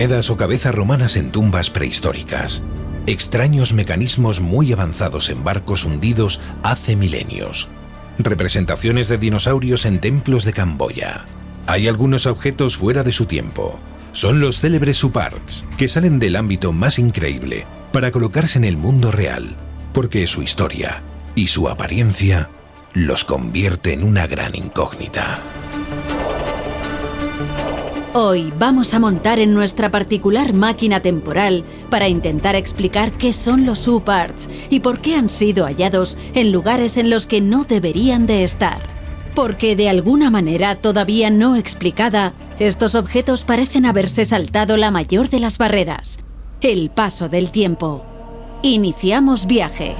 [0.00, 2.64] Monedas o cabezas romanas en tumbas prehistóricas.
[3.06, 7.68] Extraños mecanismos muy avanzados en barcos hundidos hace milenios.
[8.18, 11.26] Representaciones de dinosaurios en templos de Camboya.
[11.66, 13.78] Hay algunos objetos fuera de su tiempo.
[14.12, 19.12] Son los célebres suparts, que salen del ámbito más increíble para colocarse en el mundo
[19.12, 19.54] real,
[19.92, 21.02] porque su historia
[21.34, 22.48] y su apariencia
[22.94, 25.40] los convierte en una gran incógnita.
[28.12, 33.78] Hoy vamos a montar en nuestra particular máquina temporal para intentar explicar qué son los
[33.78, 38.42] suparts y por qué han sido hallados en lugares en los que no deberían de
[38.42, 38.80] estar.
[39.36, 45.38] Porque de alguna manera todavía no explicada, estos objetos parecen haberse saltado la mayor de
[45.38, 46.18] las barreras,
[46.62, 48.04] el paso del tiempo.
[48.62, 49.94] Iniciamos viaje.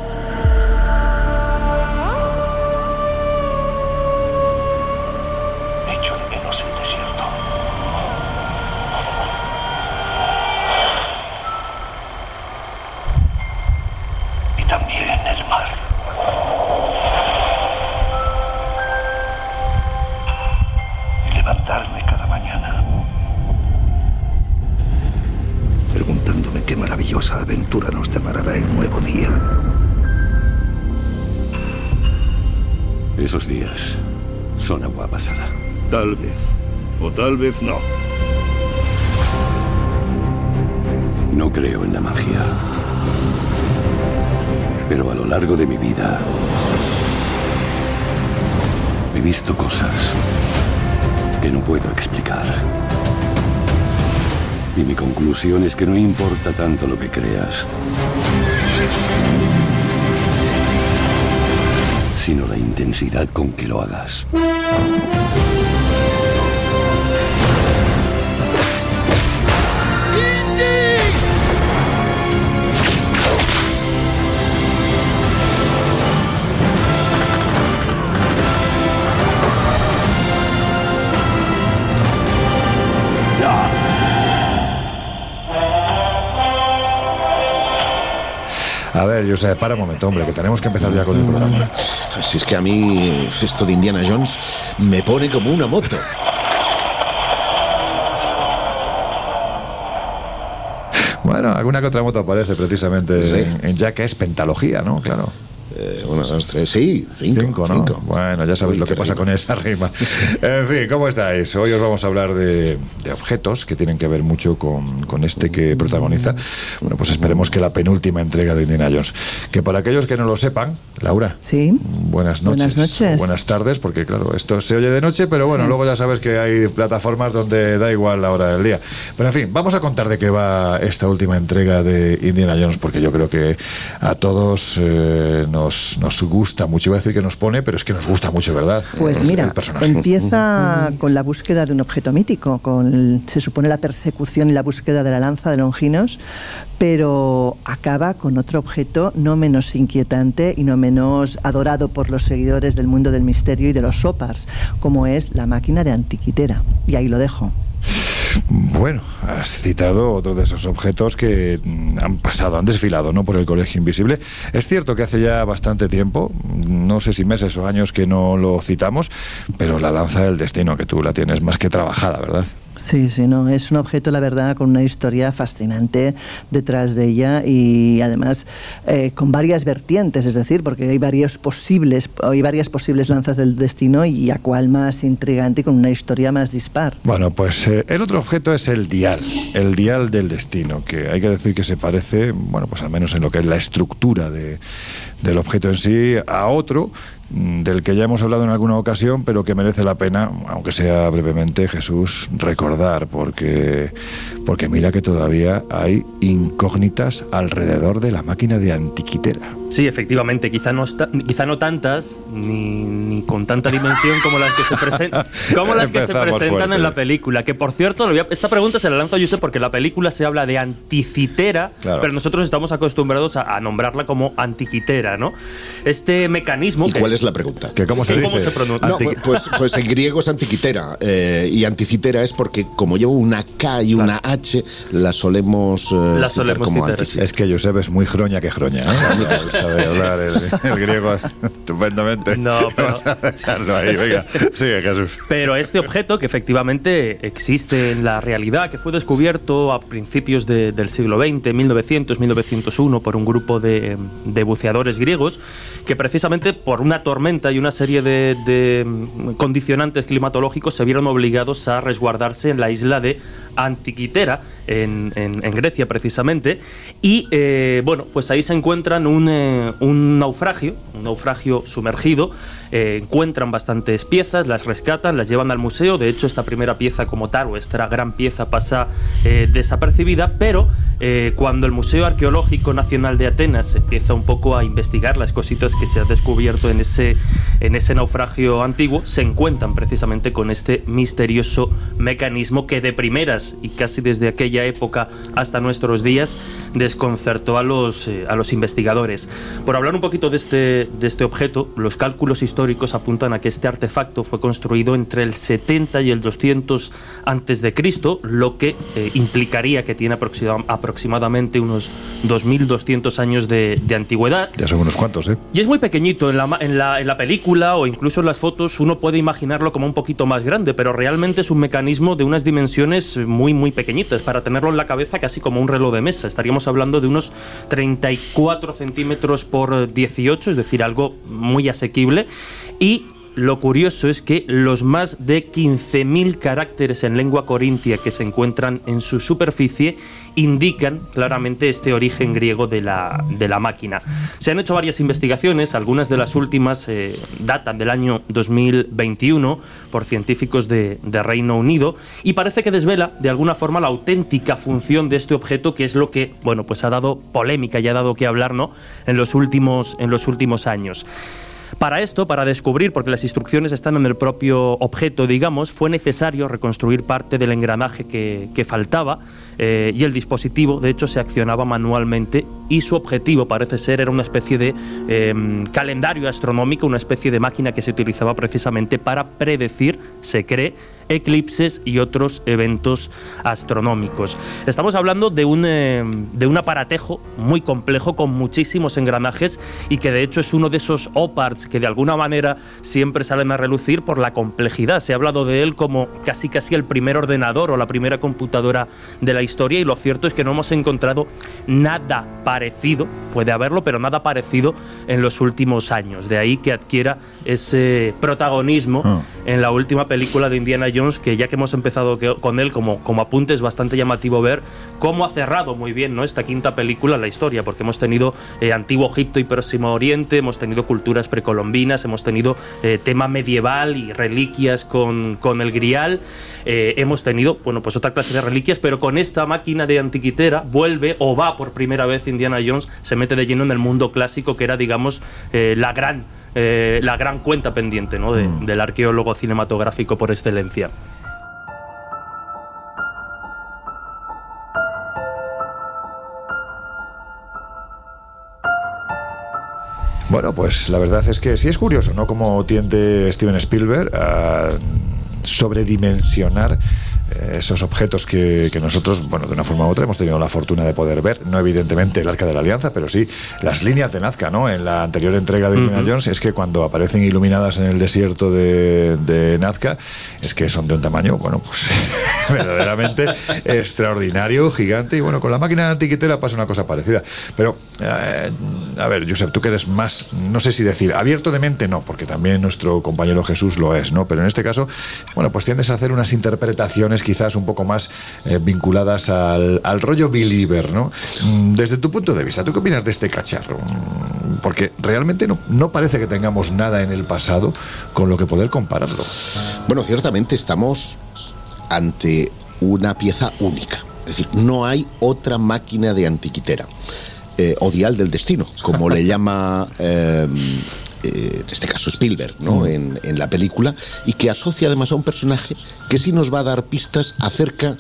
[33.21, 33.97] Esos días
[34.59, 35.47] son agua pasada.
[35.91, 36.49] Tal vez.
[37.03, 37.77] O tal vez no.
[41.31, 42.43] No creo en la magia.
[44.89, 46.19] Pero a lo largo de mi vida
[49.15, 50.15] he visto cosas
[51.43, 52.47] que no puedo explicar.
[54.79, 57.67] Y mi conclusión es que no importa tanto lo que creas,
[62.31, 64.25] sino la intensidad con que lo hagas.
[89.01, 91.71] A ver, José, para un momento, hombre, que tenemos que empezar ya con el programa.
[92.23, 94.29] Si es que a mí esto de Indiana Jones
[94.77, 95.97] me pone como una moto.
[101.25, 103.35] Bueno, alguna que otra moto aparece precisamente Sí.
[103.37, 105.01] en, en ya que es pentalogía, ¿no?
[105.01, 105.29] Claro.
[106.21, 107.41] Una, dos, tres, sí, cinco.
[107.41, 107.75] Cinco, ¿no?
[107.75, 108.03] cinco.
[108.07, 109.25] Bueno, ya sabéis Uy, lo que pasa rima.
[109.25, 109.91] con esa rima.
[110.43, 111.55] En fin, ¿cómo estáis?
[111.57, 115.25] Hoy os vamos a hablar de, de objetos que tienen que ver mucho con, con
[115.25, 116.35] este que protagoniza.
[116.81, 119.15] Bueno, pues esperemos que la penúltima entrega de Indiana Jones.
[119.51, 121.37] Que para aquellos que no lo sepan, Laura.
[121.41, 121.77] Sí.
[121.83, 122.75] Buenas noches.
[122.75, 123.19] Buenas noches.
[123.19, 126.39] Buenas tardes, porque claro, esto se oye de noche, pero bueno, luego ya sabes que
[126.39, 128.81] hay plataformas donde da igual la hora del día.
[129.17, 132.77] Pero en fin, vamos a contar de qué va esta última entrega de Indiana Jones,
[132.79, 133.57] porque yo creo que
[134.01, 136.91] a todos eh, nos, nos gusta mucho.
[136.91, 138.83] Iba a decir que nos pone, pero es que nos gusta mucho, ¿verdad?
[138.99, 143.41] Pues El- mira, el empieza con la búsqueda de un objeto mítico, con el- se
[143.41, 146.19] supone la persecución y la búsqueda de la lanza de Longinos,
[146.79, 152.75] pero acaba con otro objeto no menos inquietante y no menos adorado por los seguidores
[152.77, 154.49] del mundo del misterio y de los sopars,
[154.81, 156.63] como es la máquina de Antiquitera.
[156.87, 157.53] Y ahí lo dejo.
[158.49, 163.25] Bueno, has citado otro de esos objetos que mm, han pasado, han desfilado ¿no?
[163.25, 164.19] por el Colegio Invisible.
[164.53, 166.33] Es cierto que hace ya bastante tiempo,
[166.67, 169.11] no sé si meses o años que no lo citamos,
[169.57, 172.47] pero la lanza del destino, que tú la tienes más que trabajada, ¿verdad?
[172.91, 176.17] Sí, sí, no, es un objeto, la verdad, con una historia fascinante
[176.51, 178.47] detrás de ella y además
[178.85, 183.55] eh, con varias vertientes, es decir, porque hay varios posibles, hay varias posibles lanzas del
[183.55, 186.97] destino y a cuál más intrigante y con una historia más dispar.
[187.05, 189.21] Bueno, pues eh, el otro objeto es el dial,
[189.55, 193.15] el dial del destino, que hay que decir que se parece, bueno, pues al menos
[193.15, 194.59] en lo que es la estructura de,
[195.23, 196.91] del objeto en sí, a otro
[197.31, 200.73] Mm, del que ya hemos hablado en alguna ocasión, pero que merece la pena, aunque
[200.73, 203.93] sea brevemente, Jesús, recordar, porque,
[204.45, 209.61] porque mira que todavía hay incógnitas alrededor de la máquina de antiquitera.
[209.71, 210.85] Sí, efectivamente, quizá no,
[211.29, 215.93] quizá no tantas, ni, ni, con tanta dimensión como las que se, presentan como las
[215.93, 217.45] que se presentan en la película.
[217.45, 220.25] Que por cierto, esta pregunta se la lanzo a Josep porque en la película se
[220.25, 225.33] habla de anticitera, pero nosotros estamos acostumbrados a, nombrarla como antiquitera, ¿no?
[225.85, 226.87] Este mecanismo...
[226.89, 227.73] ¿Y cuál es la pregunta?
[227.75, 228.25] ¿Que ¿Cómo se dice?
[228.25, 228.89] ¿Cómo se pronuncia?
[228.89, 233.45] No, pues, pues, en griego es antiquitera, eh, y anticitera es porque como lleva una
[233.45, 238.07] K y una H, la solemos, eh, la solemos como Es que Josep es muy
[238.07, 239.39] jroña que jroña, ¿eh?
[239.51, 242.37] sabe hablar el, griego estupendamente.
[242.37, 243.01] No, pero...
[243.77, 244.25] ahí, venga,
[244.55, 245.11] sigue Jesús.
[245.29, 250.89] Pero este objeto, que efectivamente existe en la realidad, que fue descubierto a principios del
[250.89, 255.41] siglo XX, 1900, 1901, por un grupo de, de, buceadores griegos,
[255.87, 258.87] que precisamente por una tormenta y una serie de, de
[259.37, 263.19] condicionantes climatológicos se vieron obligados a resguardarse en la isla de
[263.57, 266.61] Antiquitera, en, Grecia precisamente,
[267.03, 272.31] y eh, bueno, pues ahí se encuentran un, eh, naufragio, un naufragio sumergido,
[272.71, 277.07] eh, encuentran bastantes piezas, las rescatan, las llevan al museo, de hecho esta primera pieza
[277.07, 278.89] como tal, o esta gran pieza pasa
[279.23, 280.69] desapercibida, pero
[281.35, 285.87] cuando el Museo Arqueológico Nacional de Atenas empieza un poco a investigar las cositas que
[285.87, 287.17] se han descubierto en ese,
[287.61, 293.71] en ese naufragio antiguo, se encuentran precisamente con este misterioso mecanismo que de primeras y
[293.71, 296.37] casi desde aquella época hasta nuestros días
[296.75, 299.29] desconcertó a los, eh, a los investigadores.
[299.65, 303.49] Por hablar un poquito de este, de este objeto, los cálculos históricos apuntan a que
[303.49, 306.93] este artefacto fue construido entre el 70 y el 200
[307.25, 310.17] antes de Cristo, lo que eh, implicaría que tiene
[310.69, 311.91] aproximadamente unos
[312.27, 314.51] 2.200 años de, de, antigüedad.
[314.57, 315.37] Ya son unos cuantos, ¿eh?
[315.53, 316.31] Y es muy pequeñito.
[316.31, 319.73] En la, en, la, en la película o incluso en las fotos uno puede imaginarlo
[319.73, 323.73] como un poquito más grande, pero realmente es un mecanismo de unas dimensiones muy, muy
[323.73, 324.21] pequeñitas.
[324.21, 326.29] Para tenerlo en la cabeza casi como un reloj de mesa.
[326.29, 327.33] Estaríamos hablando de unos
[327.69, 332.27] 34 centímetros por 18, es decir, algo muy asequible.
[332.79, 333.07] Y
[333.37, 338.81] lo curioso es que los más de 15.000 caracteres en lengua corintia que se encuentran
[338.87, 339.97] en su superficie
[340.35, 344.03] indican claramente este origen griego de la, de la máquina.
[344.39, 350.05] Se han hecho varias investigaciones, algunas de las últimas eh, datan del año 2021 por
[350.05, 355.09] científicos de, de, Reino Unido y parece que desvela de alguna forma la auténtica función
[355.09, 358.15] de este objeto que es lo que bueno, pues ha dado polémica y ha dado
[358.15, 358.73] que hablar ¿no?
[359.07, 361.07] en, los últimos, en los últimos años.
[361.79, 366.49] Para esto, para descubrir, porque las instrucciones están en el propio objeto, digamos, fue necesario
[366.49, 369.19] reconstruir parte del engranaje que, faltaba
[369.59, 374.11] eh, y el dispositivo, de hecho, se accionaba manualmente y su objetivo parece ser era
[374.11, 374.75] una especie de
[375.09, 380.75] em, calendario astronómico, una especie de máquina que se utilizaba precisamente para predecir, se cree,
[381.09, 383.11] eclipses y otros eventos
[383.43, 384.37] astronómicos.
[384.67, 390.13] Estamos hablando de un, em, de un aparatejo muy complejo con muchísimos engranajes y que
[390.13, 394.03] de hecho es uno de esos OPARTs que de alguna manera siempre salen a relucir
[394.03, 395.01] por la complejidad.
[395.01, 398.89] Se ha hablado de él como casi casi el primer ordenador o la primera computadora
[399.21, 401.27] de la historia y lo cierto es que no hemos encontrado
[401.67, 404.75] nada parecido, puede haberlo, pero nada parecido
[405.09, 406.29] en los últimos años.
[406.29, 409.23] De ahí que adquiera ese protagonismo ah.
[409.47, 412.99] en la última película de Indiana Jones, que ya que hemos empezado con él como,
[413.05, 414.63] como apunte es bastante llamativo ver
[414.99, 416.25] cómo ha cerrado muy bien ¿no?
[416.25, 420.59] esta quinta película la historia, porque hemos tenido eh, Antiguo Egipto y Próximo Oriente, hemos
[420.59, 426.21] tenido culturas precolombianas, hemos tenido eh, tema medieval y reliquias con, con el grial,
[426.65, 430.63] eh, hemos tenido, bueno, pues otra clase de reliquias, pero con esta máquina de antiquitera
[430.65, 434.13] vuelve o va por primera vez Indiana Jones, se mete de lleno en el mundo
[434.13, 436.25] clásico que era, digamos, eh, la gran...
[436.53, 438.33] la gran cuenta pendiente ¿no?
[438.33, 438.67] Mm.
[438.67, 440.91] del arqueólogo cinematográfico por excelencia.
[450.31, 452.25] Bueno, pues la verdad es que sí es curioso, ¿no?
[452.25, 454.79] Como tiende Steven Spielberg a
[455.43, 456.79] sobredimensionar
[457.53, 460.85] esos objetos que, que, nosotros, bueno, de una forma u otra hemos tenido la fortuna
[460.85, 461.47] de poder ver.
[461.47, 463.29] No evidentemente el Arca de la Alianza, pero sí
[463.63, 464.69] las líneas de Nazca, ¿no?
[464.69, 468.51] En la anterior entrega de Indiana Jones es que cuando aparecen iluminadas en el desierto
[468.51, 469.99] de, de Nazca,
[470.41, 471.81] es que son de un tamaño, bueno, pues
[472.51, 473.27] verdaderamente
[473.65, 475.17] extraordinario, gigante.
[475.17, 477.23] Y bueno, con la máquina antiquitera pasa una cosa parecida.
[477.57, 478.51] Pero, eh,
[478.99, 482.03] a ver, Josep, tú que eres más, no sé si decir, abierto de mente, no,
[482.03, 484.27] porque también nuestro compañero Jesús lo es, ¿no?
[484.27, 484.89] Pero en este caso,
[485.35, 488.11] bueno, pues tiendes a hacer unas interpretaciones quizás un poco más
[488.45, 491.13] eh, vinculadas al, al, rollo believer, ¿no?
[491.43, 493.79] Mm, desde tu punto de vista, ¿tú qué opinas de este cacharro?
[493.79, 497.75] Mm, porque realmente no, no parece que tengamos nada en el pasado
[498.13, 499.25] con lo que poder compararlo.
[499.87, 501.17] Bueno, ciertamente estamos
[501.89, 502.51] ante
[502.81, 504.05] una pieza única.
[504.27, 506.87] Es decir, no hay otra máquina de antiquitera.
[507.59, 510.49] Eh, o dial del destino, como le llama eh,
[511.23, 512.87] eh, en este caso Spielberg, ¿no?
[512.87, 513.95] En, en, la película,
[514.27, 515.77] y que asocia además a un personaje
[516.09, 517.97] que sí nos va a dar pistas acerca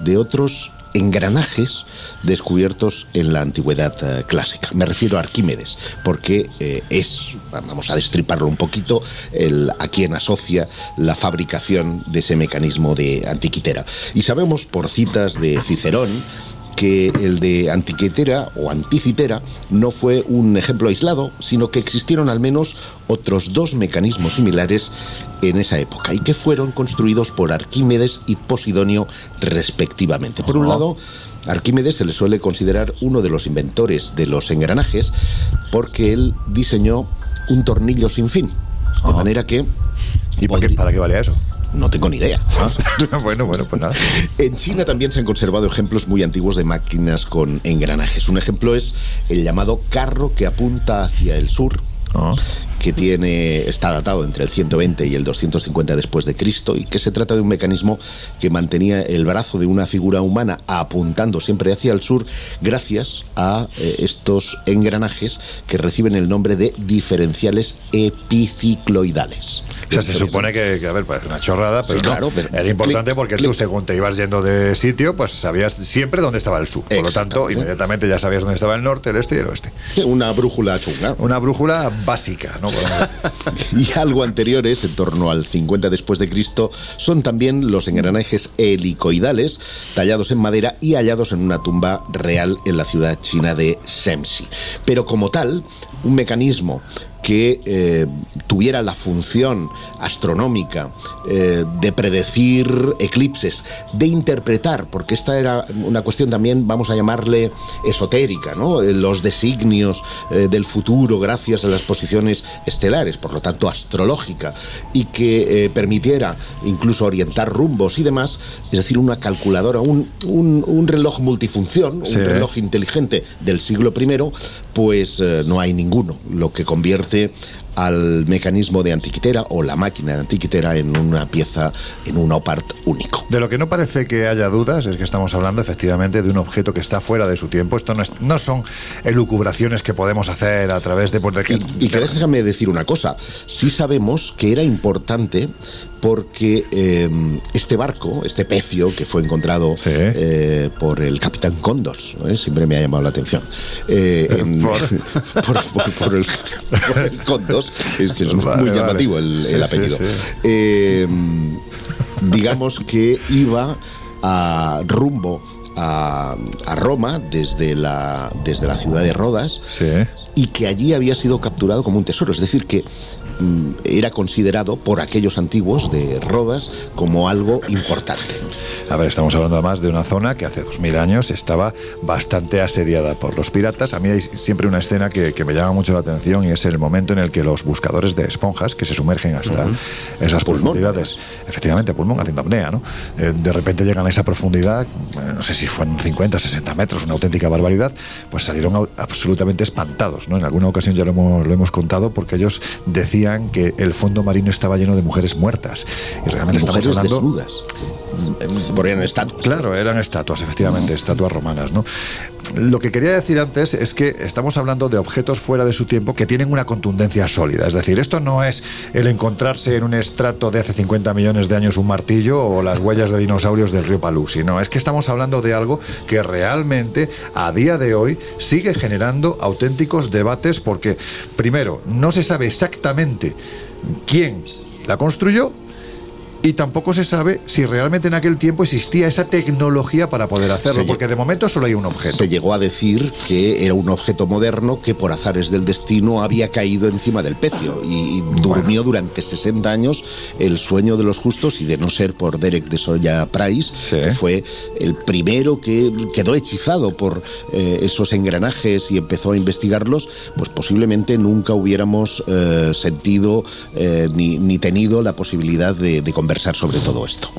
[0.00, 1.84] de otros engranajes
[2.22, 4.68] descubiertos en la antigüedad uh, clásica.
[4.72, 9.02] Me refiero a Arquímedes, porque eh, es, vamos a destriparlo un poquito,
[9.32, 13.86] el, a quien asocia la fabricación de ese mecanismo de antiquitera.
[14.14, 16.22] Y sabemos por citas de Cicerón,
[16.76, 22.40] que el de antiquitera o anticitera no fue un ejemplo aislado, sino que existieron al
[22.40, 22.76] menos
[23.08, 24.90] otros dos mecanismos similares
[25.42, 29.06] en esa época y que fueron construidos por Arquímedes y Posidonio
[29.40, 30.42] respectivamente.
[30.42, 30.96] Por un lado,
[31.46, 35.12] Arquímedes se le suele considerar uno de los inventores de los engranajes
[35.70, 37.08] porque él diseñó
[37.48, 38.50] un tornillo sin fin.
[39.04, 39.64] De manera que...
[40.40, 40.76] ¿Y podría...
[40.76, 41.34] para qué valía eso?
[41.74, 42.40] No tengo ni idea.
[43.22, 43.94] bueno, bueno, pues nada.
[44.38, 48.28] En China también se han conservado ejemplos muy antiguos de máquinas con engranajes.
[48.28, 48.94] Un ejemplo es
[49.28, 51.80] el llamado carro que apunta hacia el sur,
[52.14, 52.34] Oh.
[52.82, 56.98] Que tiene está datado entre el 120 y el 250 después de Cristo y que
[56.98, 57.98] se trata de un mecanismo
[58.40, 62.26] que mantenía el brazo de una figura humana apuntando siempre hacia el sur
[62.60, 69.62] gracias a eh, estos engranajes que reciben el nombre de diferenciales epicicloidales.
[69.88, 72.32] O sea, se supone que, que, a ver, parece una chorrada, pero, sí, claro, no,
[72.34, 73.50] pero era importante clic, porque clic.
[73.50, 76.84] tú, según te ibas yendo de sitio, pues sabías siempre dónde estaba el sur.
[76.84, 79.70] Por lo tanto, inmediatamente ya sabías dónde estaba el norte, el este y el oeste.
[80.04, 81.14] Una brújula chunga.
[81.18, 82.71] Una brújula básica, ¿no?
[83.76, 89.58] y algo anteriores, en torno al 50 después de Cristo, son también los engranajes helicoidales,
[89.94, 94.46] tallados en madera y hallados en una tumba real en la ciudad china de Semsi.
[94.84, 95.62] Pero como tal,
[96.04, 96.82] un mecanismo
[97.22, 98.06] que eh,
[98.46, 100.90] tuviera la función astronómica
[101.28, 107.52] eh, de predecir eclipses, de interpretar, porque esta era una cuestión también, vamos a llamarle
[107.86, 108.82] esotérica, ¿no?
[108.82, 114.54] Eh, los designios eh, del futuro gracias a las posiciones estelares, por lo tanto astrológica,
[114.92, 120.88] y que permitiera incluso orientar rumbos y demás, es decir, una calculadora, un, un, un
[120.88, 122.16] reloj multifunción, sí.
[122.16, 124.18] un reloj inteligente del siglo I,
[124.72, 130.14] pues no hay ninguno, lo que convierte TST al mecanismo de antiquitera o la máquina
[130.14, 131.72] de antiquitera en una pieza,
[132.04, 133.24] en un opart único.
[133.28, 136.38] De lo que no parece que haya dudas es que estamos hablando efectivamente de un
[136.38, 137.76] objeto que está fuera de su tiempo.
[137.76, 138.64] Esto no, es, no son
[139.04, 141.20] elucubraciones que podemos hacer a través de...
[141.48, 145.48] Y, y que déjame decir una cosa, sí sabemos que era importante
[146.02, 147.08] porque eh,
[147.54, 149.90] este barco, este pecio que fue encontrado sí.
[149.92, 152.36] eh, por el capitán Condors, ¿eh?
[152.36, 153.42] siempre me ha llamado la atención,
[153.86, 154.80] eh, en, ¿Por?
[155.46, 156.26] por, por, por, el,
[157.04, 157.18] el
[157.98, 159.96] Es que es vale, muy llamativo el, sí, el, apellido.
[159.96, 160.04] Sí,
[160.44, 161.06] eh,
[162.30, 163.76] digamos que iba
[164.22, 165.40] a rumbo
[165.76, 169.60] a, a, Roma desde la, desde la ciudad de Rodas
[170.34, 172.84] y que allí había sido capturado como un tesoro, es decir, que
[173.84, 178.34] era considerado por aquellos antiguos de Rodas como algo importante.
[178.90, 181.72] A ver, estamos hablando además de una zona que hace 2000 años estaba
[182.02, 183.94] bastante asediada por los piratas.
[183.94, 186.64] A mí hay siempre una escena que, que me llama mucho la atención y es
[186.64, 189.76] el momento en el que los buscadores de esponjas que se sumergen hasta uh -huh.
[190.20, 191.16] esas pulmón, profundidades,
[191.48, 192.82] efectivamente, pulmón haciendo apnea, ¿no?
[193.18, 197.04] Eh, de repente llegan a esa profundidad, eh, no sé si fueron 50, 60 metros,
[197.04, 197.92] una auténtica barbaridad,
[198.30, 200.36] pues salieron absolutamente espantados, ¿no?
[200.36, 203.21] En alguna ocasión ya lo hemos, lo hemos contado porque ellos decían
[203.52, 205.86] que el fondo marino estaba lleno de mujeres muertas.
[206.26, 207.52] Y realmente mujeres hablando, desnudas.
[208.84, 209.42] Eran estatuas.
[209.42, 211.84] Claro, eran estatuas, efectivamente, estatuas romanas, ¿no?
[212.54, 216.14] Lo que quería decir antes es que estamos hablando de objetos fuera de su tiempo
[216.14, 217.66] que tienen una contundencia sólida.
[217.66, 221.56] Es decir, esto no es el encontrarse en un estrato de hace 50 millones de
[221.56, 224.44] años un martillo o las huellas de dinosaurios del río Palusi.
[224.44, 229.38] No, es que estamos hablando de algo que realmente a día de hoy sigue generando
[229.40, 230.98] auténticos debates porque,
[231.36, 233.34] primero, no se sabe exactamente
[234.06, 234.44] quién
[234.86, 235.52] la construyó
[236.42, 240.82] y tampoco se sabe si realmente en aquel tiempo existía esa tecnología para poder hacerlo,
[240.82, 242.16] Se porque de momento solo hay un objeto.
[242.16, 246.48] Se llegó a decir que era un objeto moderno que por azares del destino había
[246.48, 250.02] caído encima del pecio y, y durmió durante 60 años
[250.38, 253.96] el sueño de los justos y de no ser por Derek de Soya Price, Sí.
[254.00, 254.44] que fue
[254.80, 257.22] el primero que quedó hechizado por
[257.52, 263.44] eh, esos engranajes y empezó a investigarlos, pues posiblemente nunca hubiéramos eh, sentido
[263.74, 267.30] eh, ni, ni tenido la posibilidad de, de conversar sobre todo esto.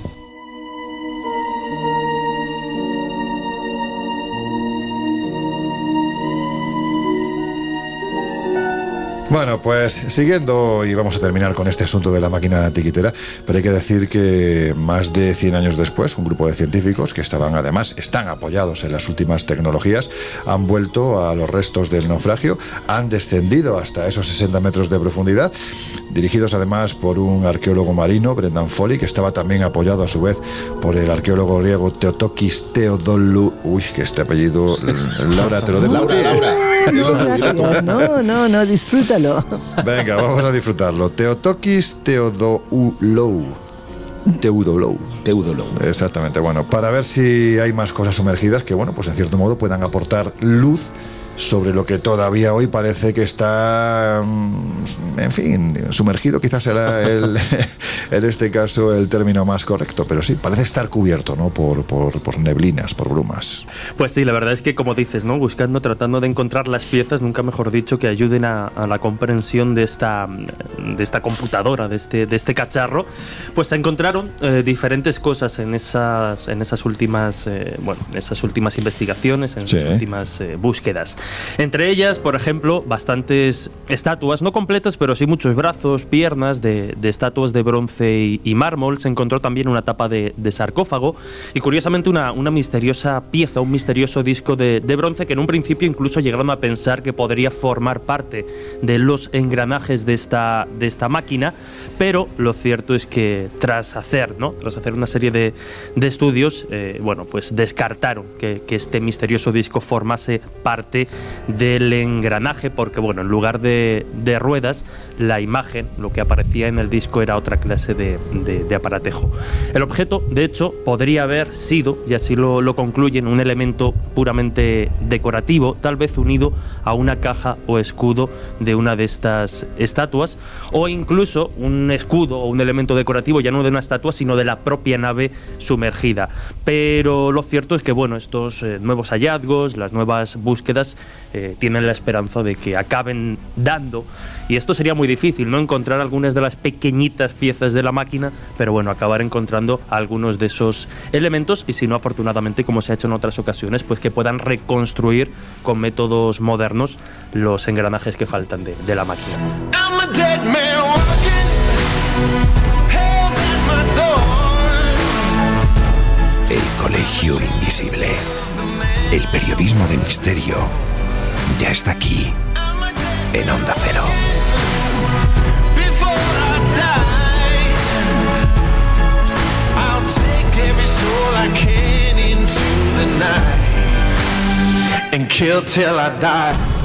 [9.34, 13.12] Bueno, pues siguiendo, y vamos a terminar con este asunto de la máquina tiquitera,
[13.48, 17.22] pero hay que decir que más de 100 años después, un grupo de científicos que
[17.22, 20.12] estaban además, están apoyados en las últimas tecnologías,
[20.46, 25.52] han vuelto a los restos del naufragio, han descendido hasta esos 60 metros de profundidad,
[26.12, 30.38] dirigidos además por un arqueólogo marino, Brendan Foley, que estaba también apoyado a su vez
[30.80, 33.52] por el arqueólogo griego Teotokis Teodolou.
[33.64, 34.78] Uy, que este apellido,
[35.36, 35.94] Laura, te lo dejo.
[35.94, 36.54] Laura, Laura.
[36.92, 39.44] No, no, no, no, disfrútalo.
[39.86, 41.10] Venga, vamos a disfrutarlo.
[41.12, 43.46] Teotokis Teodoulou.
[44.40, 44.98] Teodolou.
[45.24, 45.66] Teudolo.
[45.82, 49.58] Exactamente, bueno, para ver si hay más cosas sumergidas que, bueno, pues en cierto modo
[49.58, 50.82] puedan aportar luz
[51.36, 57.38] sobre lo que todavía hoy parece que está, mm, en fin, sumergido, quizás será el,
[58.12, 61.50] en este caso el término más correcto, pero sí, parece estar cubierto, ¿no?
[61.50, 63.66] Por, por, por neblinas, por brumas.
[63.98, 65.38] Pues sí, la verdad es que como dices, ¿no?
[65.40, 69.74] Buscando, tratando de encontrar las piezas, nunca mejor dicho, que ayuden a, a la comprensión
[69.76, 73.06] de esta, de esta computadora, de este, de este cacharro,
[73.56, 78.44] pues se encontraron eh, diferentes cosas en esas, en esas últimas, eh, bueno, en esas
[78.44, 79.78] últimas investigaciones, en Sí.
[79.78, 81.18] últimas eh, búsquedas.
[81.58, 87.54] Entre ellas, por ejemplo, bastantes estatuas, no completas, pero sí muchos brazos, piernas de, estatuas
[87.54, 88.98] de bronce y, mármol.
[88.98, 91.16] Se encontró también una tapa de, sarcófago
[91.54, 96.20] y, curiosamente, una, misteriosa pieza, un misterioso disco de, bronce que en un principio incluso
[96.20, 98.46] llegaron a pensar que podría formar parte
[98.82, 100.68] de los engranajes de esta,
[101.10, 101.54] máquina,
[101.98, 104.52] pero lo cierto es que tras hacer, ¿no?
[104.52, 105.54] tras hacer una serie de,
[105.96, 111.08] estudios, eh, bueno, pues descartaron que este misterioso disco formase parte
[111.48, 114.86] del engranaje, porque bueno, en lugar de, de ruedas,
[115.18, 119.32] la imagen, lo que aparecía en el disco era otra clase de, aparatejo.
[119.74, 124.90] El objeto, de hecho, podría haber sido, y así lo, lo concluyen, un elemento puramente
[125.02, 130.38] decorativo, tal vez unido a una caja o escudo de una de estas estatuas,
[130.72, 134.46] o incluso un escudo o un elemento decorativo ya no de una estatua, sino de
[134.46, 136.30] la propia nave sumergida.
[136.64, 140.98] Pero lo cierto es que, bueno, estos eh, nuevos hallazgos, las nuevas búsquedas,
[141.34, 144.06] eh, tienen la esperanza de que acaben dando,
[144.48, 145.58] y esto sería muy difícil, ¿no?
[145.58, 150.46] Encontrar algunas de las pequeñitas piezas de la máquina, pero bueno, acabar encontrando algunos de
[150.46, 154.12] esos elementos, y si no, afortunadamente, como se ha hecho en otras ocasiones, pues que
[154.12, 155.32] puedan reconstruir
[155.64, 157.00] con métodos modernos
[157.34, 159.38] los engranajes que faltan de, de la máquina.
[159.74, 161.50] I'm a dead man walking.
[162.92, 164.22] Hell's at my door.
[166.50, 168.10] El Colegio Invisible.
[169.12, 170.56] El periodismo de misterio
[171.60, 172.34] ya está aquí
[173.34, 174.04] en Onda Cero.
[185.14, 186.83] And kill till I die.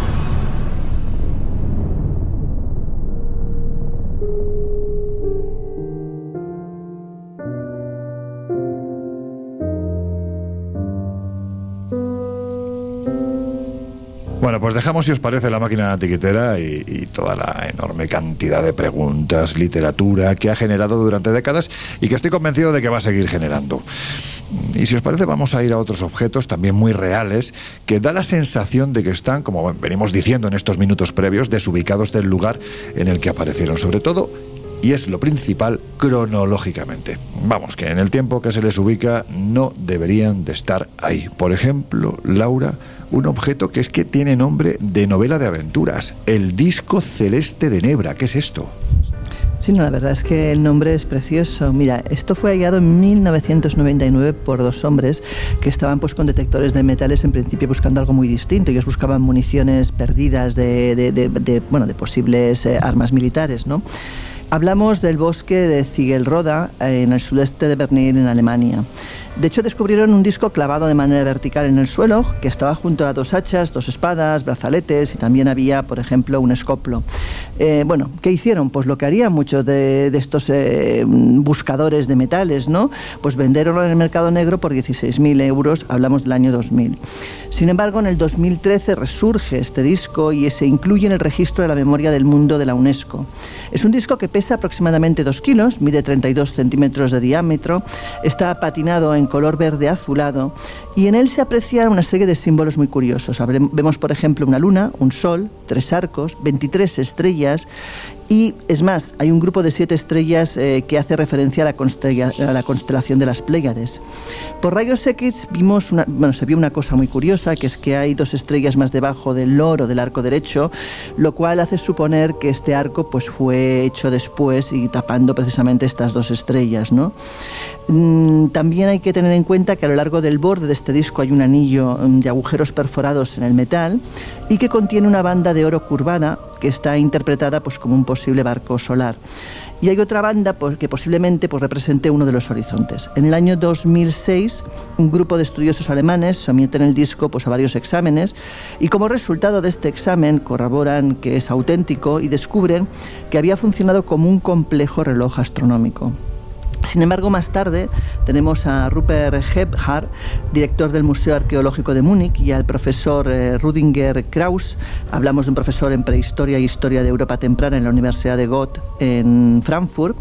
[14.41, 18.63] Bueno, pues dejamos, si os parece, la máquina antiquitera y, y toda la enorme cantidad
[18.63, 21.69] de preguntas, literatura que ha generado durante décadas
[22.01, 23.83] y que estoy convencido de que va a seguir generando.
[24.75, 27.53] Y si os parece, vamos a ir a otros objetos también muy reales
[27.85, 32.13] que da la sensación de que están, como venimos diciendo en estos minutos previos, desubicados
[32.13, 32.61] del lugar
[32.95, 34.31] en el que aparecieron, sobre todo
[34.83, 37.19] y es lo principal cronológicamente.
[37.47, 41.29] Vamos, que en el tiempo que se les ubica no deberían de estar ahí.
[41.37, 42.75] Por ejemplo, Laura,
[43.11, 47.81] un objeto que es que tiene nombre de novela de aventuras, el disco celeste de
[47.83, 48.15] Nebra.
[48.15, 48.69] ¿Qué es esto?
[49.59, 51.73] Sí, no, la verdad es que el nombre es precioso.
[51.73, 55.21] Mira, esto fue hallado en 1999 por dos hombres
[55.61, 58.71] que estaban pues con detectores de metales en principio buscando algo muy distinto.
[58.71, 63.83] Ellos buscaban municiones perdidas de, de- de- bueno, de posibles eh, armas militares, ¿no?
[64.51, 68.83] Hablamos del bosque de Ziegelroda en el sudeste de Berlín, en Alemania.
[69.39, 73.07] De hecho, descubrieron un disco clavado de manera vertical en el suelo, que estaba junto
[73.07, 77.05] a dos hachas, dos espadas, brazaletes y también había, por ejemplo, un escoplo.
[77.61, 78.71] Eh, bueno, ¿qué hicieron?
[78.71, 82.91] Pues lo que harían muchos de, estos eh, buscadores de metales, ¿no?
[83.23, 86.99] Pues venderlo en el mercado negro por 16.000 euros, hablamos del año 2000.
[87.51, 91.69] Sin embargo, en el 2013 resurge este disco y se incluye en el registro de
[91.69, 93.25] la memoria del mundo de la UNESCO.
[93.71, 97.83] Es un disco que pesa aproximadamente 2 kilos, mide 32 centímetros de diámetro,
[98.23, 100.55] está patinado en color verde azulado
[100.95, 103.43] y en él se aprecian una serie de símbolos muy curiosos.
[103.73, 107.67] Vemos, por ejemplo, una luna, un sol, tres arcos, 23 estrellas
[108.29, 112.63] y es más, hay un grupo de siete estrellas eh, que hace referencia a la,
[112.63, 114.03] constelación de las Pléyades.
[114.61, 118.13] Por rayos X vimos una, se vio una cosa muy curiosa, que es que hay
[118.13, 120.71] dos estrellas más debajo del loro del arco derecho,
[121.17, 126.13] lo cual hace suponer que este arco pues, fue hecho después y tapando precisamente estas
[126.13, 126.93] dos estrellas.
[126.93, 127.13] ¿no?
[127.89, 130.93] Mm, También hay que tener en cuenta que a lo largo del borde de este
[130.93, 134.01] disco hay un anillo mm, de agujeros perforados en el metal
[134.49, 138.43] y que contiene una banda de oro curvada que está interpretada pues, como un posible
[138.43, 139.17] barco solar.
[139.81, 143.11] Y hay otra banda pues, que posiblemente pues, represente uno de los horizontes.
[143.15, 144.65] En el año 2006,
[144.97, 148.35] un grupo de estudiosos alemanes someten el disco pues, a varios exámenes
[148.81, 152.89] y como resultado de este examen corroboran que es auténtico y descubren
[153.31, 156.13] que había funcionado como un complejo reloj astronómico.
[156.85, 157.89] Sin embargo, más tarde
[158.25, 160.09] tenemos a Rupert Gebhardt,
[160.53, 164.77] director del Museo Arqueológico de Múnich, y al profesor eh, Rudinger Kraus.
[165.11, 168.47] Hablamos de un profesor en prehistoria e historia de Europa temprana en la Universidad de
[168.47, 170.17] Gotha en Frankfurt.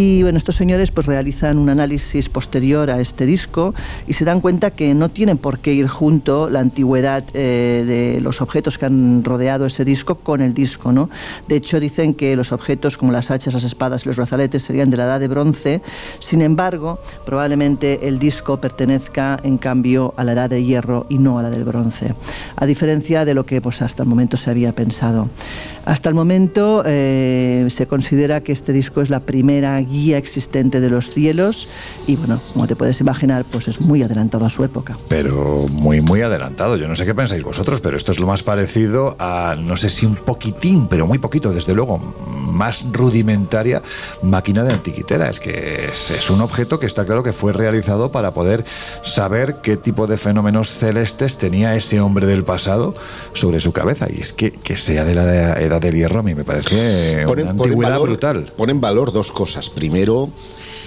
[0.00, 3.74] Y bueno, estos señores pues realizan un análisis posterior a este disco
[4.06, 8.20] y se dan cuenta que no tienen por qué ir junto la antigüedad eh, de
[8.20, 11.10] los objetos que han rodeado ese disco con el disco, ¿no?
[11.48, 14.88] De hecho, dicen que los objetos como las hachas, las espadas y los brazaletes serían
[14.88, 15.82] de la edad de bronce.
[16.20, 21.40] Sin embargo, probablemente el disco pertenezca en cambio a la edad de hierro y no
[21.40, 22.14] a la del bronce.
[22.54, 25.28] A diferencia de lo que pues, hasta el momento se había pensado.
[25.88, 30.90] Hasta el momento eh, se considera que este disco es la primera guía existente de
[30.90, 31.68] los cielos
[32.06, 34.96] y bueno, como te puedes imaginar, pues es muy adelantado a su época.
[35.08, 36.76] Pero muy, muy adelantado.
[36.76, 39.90] Yo no sé qué pensáis vosotros, pero esto es lo más parecido a, no sé
[39.90, 43.82] si un poquitín, pero muy poquito, desde luego, más rudimentaria
[44.22, 45.30] máquina de antiquitera.
[45.30, 48.64] Es que es, es un objeto que está claro que fue realizado para poder
[49.02, 52.94] saber qué tipo de fenómenos celestes tenía ese hombre del pasado
[53.32, 54.06] sobre su cabeza.
[54.10, 57.50] Y es que, que sea de la edad del hierro a mí me parece una
[57.50, 58.52] antigüedad valor, brutal.
[58.56, 59.67] pone en valor dos cosas.
[59.70, 60.30] Primero,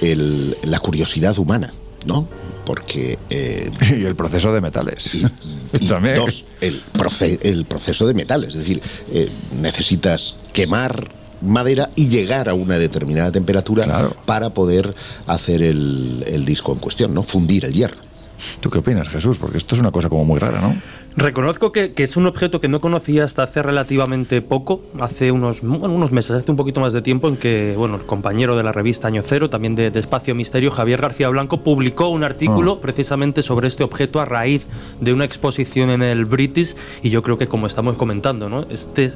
[0.02, 1.72] el- la curiosidad humana,
[2.06, 2.28] ¿no?
[2.66, 3.18] Porque...
[3.30, 5.10] eh, y el proceso de metales.
[5.74, 6.16] y También.
[6.16, 8.44] dos, el, proce- el proceso de metal.
[8.44, 11.10] Es decir, eh, necesitas quemar
[11.42, 14.94] madera y llegar a una determinada temperatura para poder
[15.26, 17.24] hacer el, el disco en cuestión, ¿no?
[17.24, 17.98] Fundir el hierro.
[18.60, 19.38] ¿Tú qué opinas, Jesús?
[19.38, 20.76] Porque esto es una cosa como muy rara, ¿no?
[21.16, 25.62] Reconozco que, que es un objeto que no conocía hasta hace relativamente poco, hace unos,
[25.62, 28.64] bueno, unos meses, hace un poquito más de tiempo, en que bueno, el compañero de
[28.64, 32.80] la revista Año Cero, también de, de Espacio Misterio, Javier García Blanco, publicó un artículo
[32.80, 34.68] precisamente sobre este objeto a raíz
[35.02, 38.66] de una exposición en el British, y yo creo que como estamos comentando, ¿no?
[38.70, 39.14] este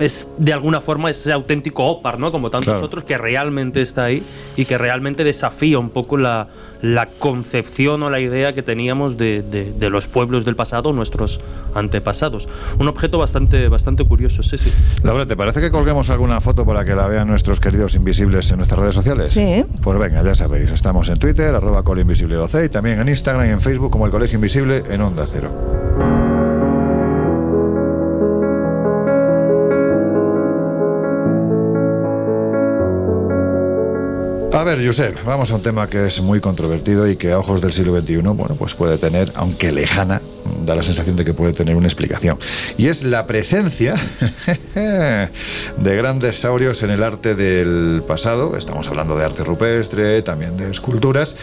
[0.00, 2.32] es de alguna forma ese auténtico OPAR, ¿no?
[2.32, 2.86] Como tantos Claro.
[2.86, 4.22] otros, que realmente está ahí
[4.56, 6.48] y que realmente desafía un poco la,
[6.82, 11.40] la concepción o la idea que teníamos de, de- de los pueblos del pasado, nuestros
[11.74, 12.48] antepasados.
[12.78, 14.72] Un objeto bastante, bastante curioso, sí, sí.
[15.02, 18.56] Laura, ¿te parece que colguemos alguna foto para que la vean nuestros queridos invisibles en
[18.58, 19.30] nuestras redes sociales?
[19.32, 19.64] Sí.
[19.82, 23.60] Pues venga, ya sabéis, estamos en Twitter, arroba colinvisibledoc y también en Instagram y en
[23.60, 25.50] Facebook como el Colegio Invisible en Onda Cero.
[34.66, 37.72] Ver, Josep, vamos a un tema que es muy controvertido y que a ojos del
[37.72, 40.20] siglo XXI, bueno, pues puede tener, aunque lejana,
[40.64, 42.36] da la sensación de que puede tener una explicación.
[42.76, 43.94] Y es la presencia
[44.74, 48.56] de grandes saurios en el arte del pasado.
[48.56, 51.36] Estamos hablando de arte rupestre, también de esculturas.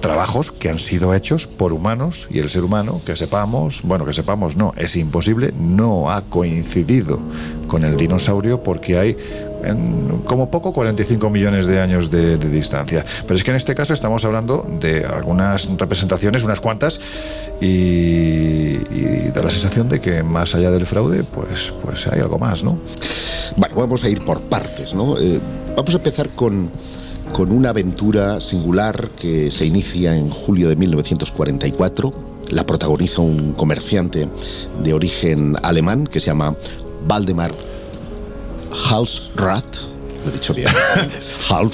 [0.00, 4.12] Trabajos que han sido hechos por humanos y el ser humano, que sepamos, bueno, que
[4.12, 7.20] sepamos, no, es imposible, no ha coincidido
[7.66, 9.16] con el dinosaurio porque hay
[9.64, 13.04] en, como poco 45 millones de años de, distancia.
[13.22, 17.00] Pero es que en este caso estamos hablando de algunas representaciones, unas cuantas,
[17.60, 22.38] y, y da la sensación de que más allá del fraude, pues, pues hay algo
[22.38, 22.78] más, ¿no?
[23.56, 25.18] Bueno, vamos a ir por partes, ¿no?
[25.18, 25.40] Eh,
[25.76, 26.70] vamos a empezar con,
[27.32, 32.12] con una aventura singular que se inicia en julio de 1944.
[32.50, 34.28] La protagoniza un comerciante
[34.82, 36.56] de origen alemán que se llama
[37.06, 37.52] Valdemar
[38.88, 39.76] Halsrath.
[40.24, 40.68] Lo he dicho bien.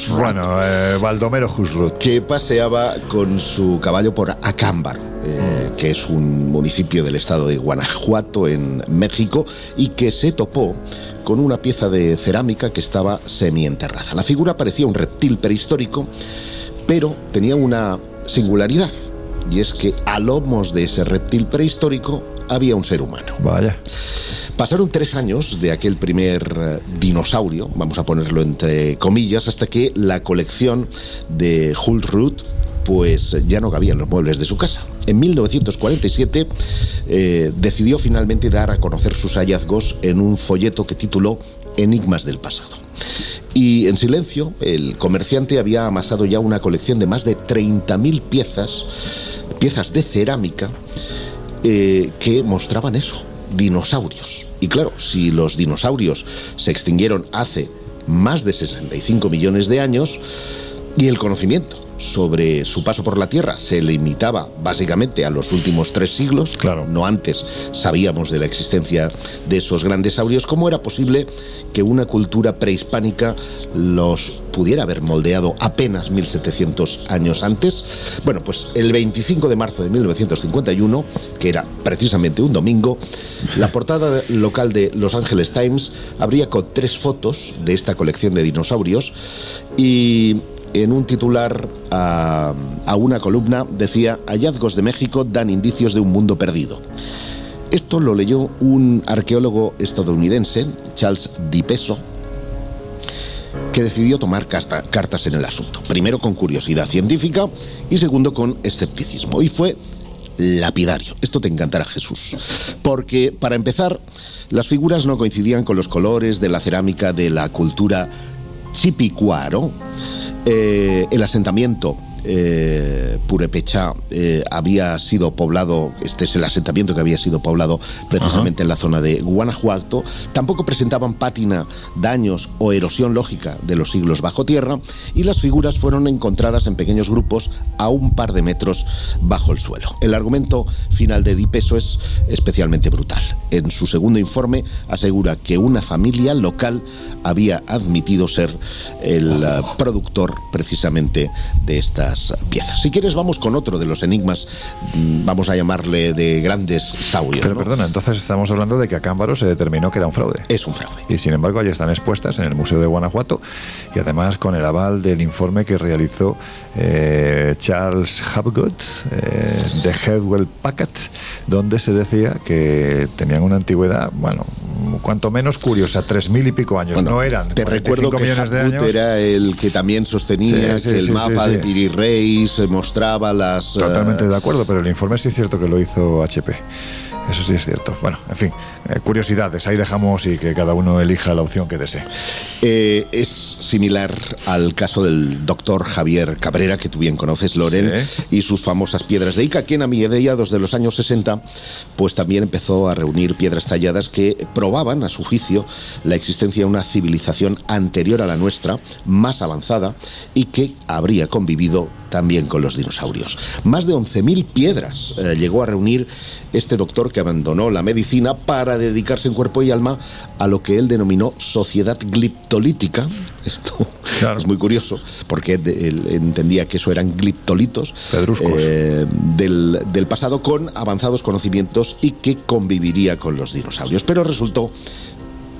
[0.08, 1.98] Bueno, eh, Baldomero Husrut.
[1.98, 7.56] que paseaba con su caballo por Acámbaro, eh, que es un municipio del estado de
[7.56, 9.44] Guanajuato en México
[9.76, 10.76] y que se topó
[11.24, 14.14] con una pieza de cerámica que estaba semienterrada.
[14.14, 16.06] La figura parecía un reptil prehistórico,
[16.86, 18.90] pero tenía una singularidad
[19.50, 23.34] y es que a lomos de ese reptil prehistórico había un ser humano.
[23.40, 23.76] Vaya.
[24.56, 29.90] Pasaron tres años de aquel primer eh, dinosaurio, vamos a ponerlo entre comillas, hasta que
[29.96, 30.86] la colección
[31.28, 32.34] de Hultrud
[32.84, 34.82] pues ya no cabía en los muebles de su casa.
[35.06, 36.46] En 1947
[37.08, 41.40] eh, decidió finalmente dar a conocer sus hallazgos en un folleto que tituló
[41.76, 42.76] Enigmas del pasado.
[43.54, 48.84] Y en silencio, el comerciante había amasado ya una colección de más de 30.000 piezas,
[49.58, 50.70] piezas de cerámica,
[51.64, 53.22] eh, que mostraban eso,
[53.56, 54.46] dinosaurios.
[54.60, 56.24] Y claro, si los dinosaurios
[56.56, 57.68] se extinguieron hace
[58.06, 60.18] más de 65 millones de años
[60.96, 65.92] y el conocimiento sobre su paso por la Tierra se limitaba básicamente a los últimos
[65.92, 66.86] tres siglos, Claro.
[66.86, 69.10] no antes sabíamos de la existencia
[69.48, 71.26] de esos grandes saurios, ¿cómo era posible
[71.72, 73.34] que una cultura prehispánica
[73.74, 77.84] los pudiera haber moldeado apenas 1700 años antes?
[78.24, 81.04] Bueno, pues el 25 de marzo de 1951,
[81.40, 82.98] que era precisamente un domingo,
[83.58, 88.42] la portada local de Los Angeles Times abría con tres fotos de esta colección de
[88.42, 89.12] dinosaurios
[89.76, 90.36] y
[90.74, 92.54] en un titular a,
[92.96, 96.80] una columna decía hallazgos de México dan indicios de un mundo perdido.
[97.70, 101.98] Esto lo leyó un arqueólogo estadounidense, Charles Dipeso,
[103.72, 105.80] que decidió tomar cartas en el asunto.
[105.88, 107.48] Primero con curiosidad científica
[107.90, 109.42] y segundo con escepticismo.
[109.42, 109.76] Y fue
[110.36, 111.16] lapidario.
[111.20, 112.36] Esto te encantará, Jesús.
[112.82, 114.00] Porque, para empezar,
[114.50, 118.08] las figuras no coincidían con los colores de la cerámica de la cultura
[118.72, 119.70] chipicuaro.
[120.46, 127.18] Eh, el asentamiento eh, Purepecha eh, había sido poblado, este es el asentamiento que había
[127.18, 133.58] sido poblado precisamente en la zona de Guanajuato, tampoco presentaban pátina, daños o erosión lógica
[133.62, 134.78] de los siglos bajo tierra
[135.14, 138.84] y las figuras fueron encontradas en pequeños grupos a un par de metros
[139.20, 139.94] bajo el suelo.
[140.00, 143.22] El argumento final de Dipeso es especialmente brutal.
[143.50, 146.82] En su segundo informe asegura que una familia local
[147.22, 148.56] había admitido ser
[149.02, 151.30] el eh, productor precisamente
[151.64, 151.78] de
[152.20, 152.80] estas piezas.
[152.82, 154.46] Si quieres vamos con otro de los enigmas,
[154.94, 157.42] mm, vamos a llamarle de grandes saurios.
[157.42, 157.60] Pero ¿no?
[157.60, 160.42] perdona, entonces estamos hablando de que a Cámbaro se determinó que era un fraude.
[160.48, 161.02] Es un fraude.
[161.08, 163.40] Y sin embargo, allí están expuestas en el Museo de Guanajuato
[163.94, 166.36] y además con el aval del informe que realizó
[166.76, 168.72] eh, Charles Hapgood
[169.10, 170.90] eh, de Headwell Packard,
[171.46, 174.44] donde se decía que tenían una antigüedad, bueno,
[175.02, 176.94] cuanto menos curiosa, tres mil y pico años.
[176.94, 178.82] Bueno, no eran Te 45 recuerdo que millones de años.
[178.84, 181.68] era el que también sostenía Sí, sí, que el sí, mapa de sí.
[182.04, 183.76] Reis eh, mostraba las...
[183.76, 186.54] eh, Totalmente de acuerdo, pero el informe sí es cierto que lo hizo HP.
[187.30, 187.96] Eso sí es cierto.
[188.02, 188.52] Bueno, en fin,
[188.88, 192.04] eh, curiosidades, ahí dejamos y que cada uno elija la opción que desee.
[192.62, 194.14] Eh, es similar
[194.46, 199.36] al caso del doctor Javier Cabrera, que tú bien conoces, Loren, y sus famosas piedras
[199.36, 201.42] de Ica, quien a mediados de los años 60,
[201.96, 205.64] pues también empezó a reunir piedras talladas que probaban, a su juicio,
[206.04, 209.94] la existencia de una civilización anterior a la nuestra, más avanzada,
[210.34, 213.36] y que habría convivido también con los dinosaurios.
[213.64, 216.06] Más de 11.000 piedras eh, llegó a reunir
[216.52, 219.98] este doctor que abandonó la medicina para dedicarse en cuerpo y alma
[220.38, 223.08] a lo que él denominó sociedad gliptolítica.
[223.44, 223.88] Esto
[224.38, 230.70] es muy curioso, porque él entendía que eso eran gliptolitos eh, del, del pasado con
[230.76, 234.04] avanzados conocimientos y que conviviría con los dinosaurios.
[234.04, 234.70] Pero resultó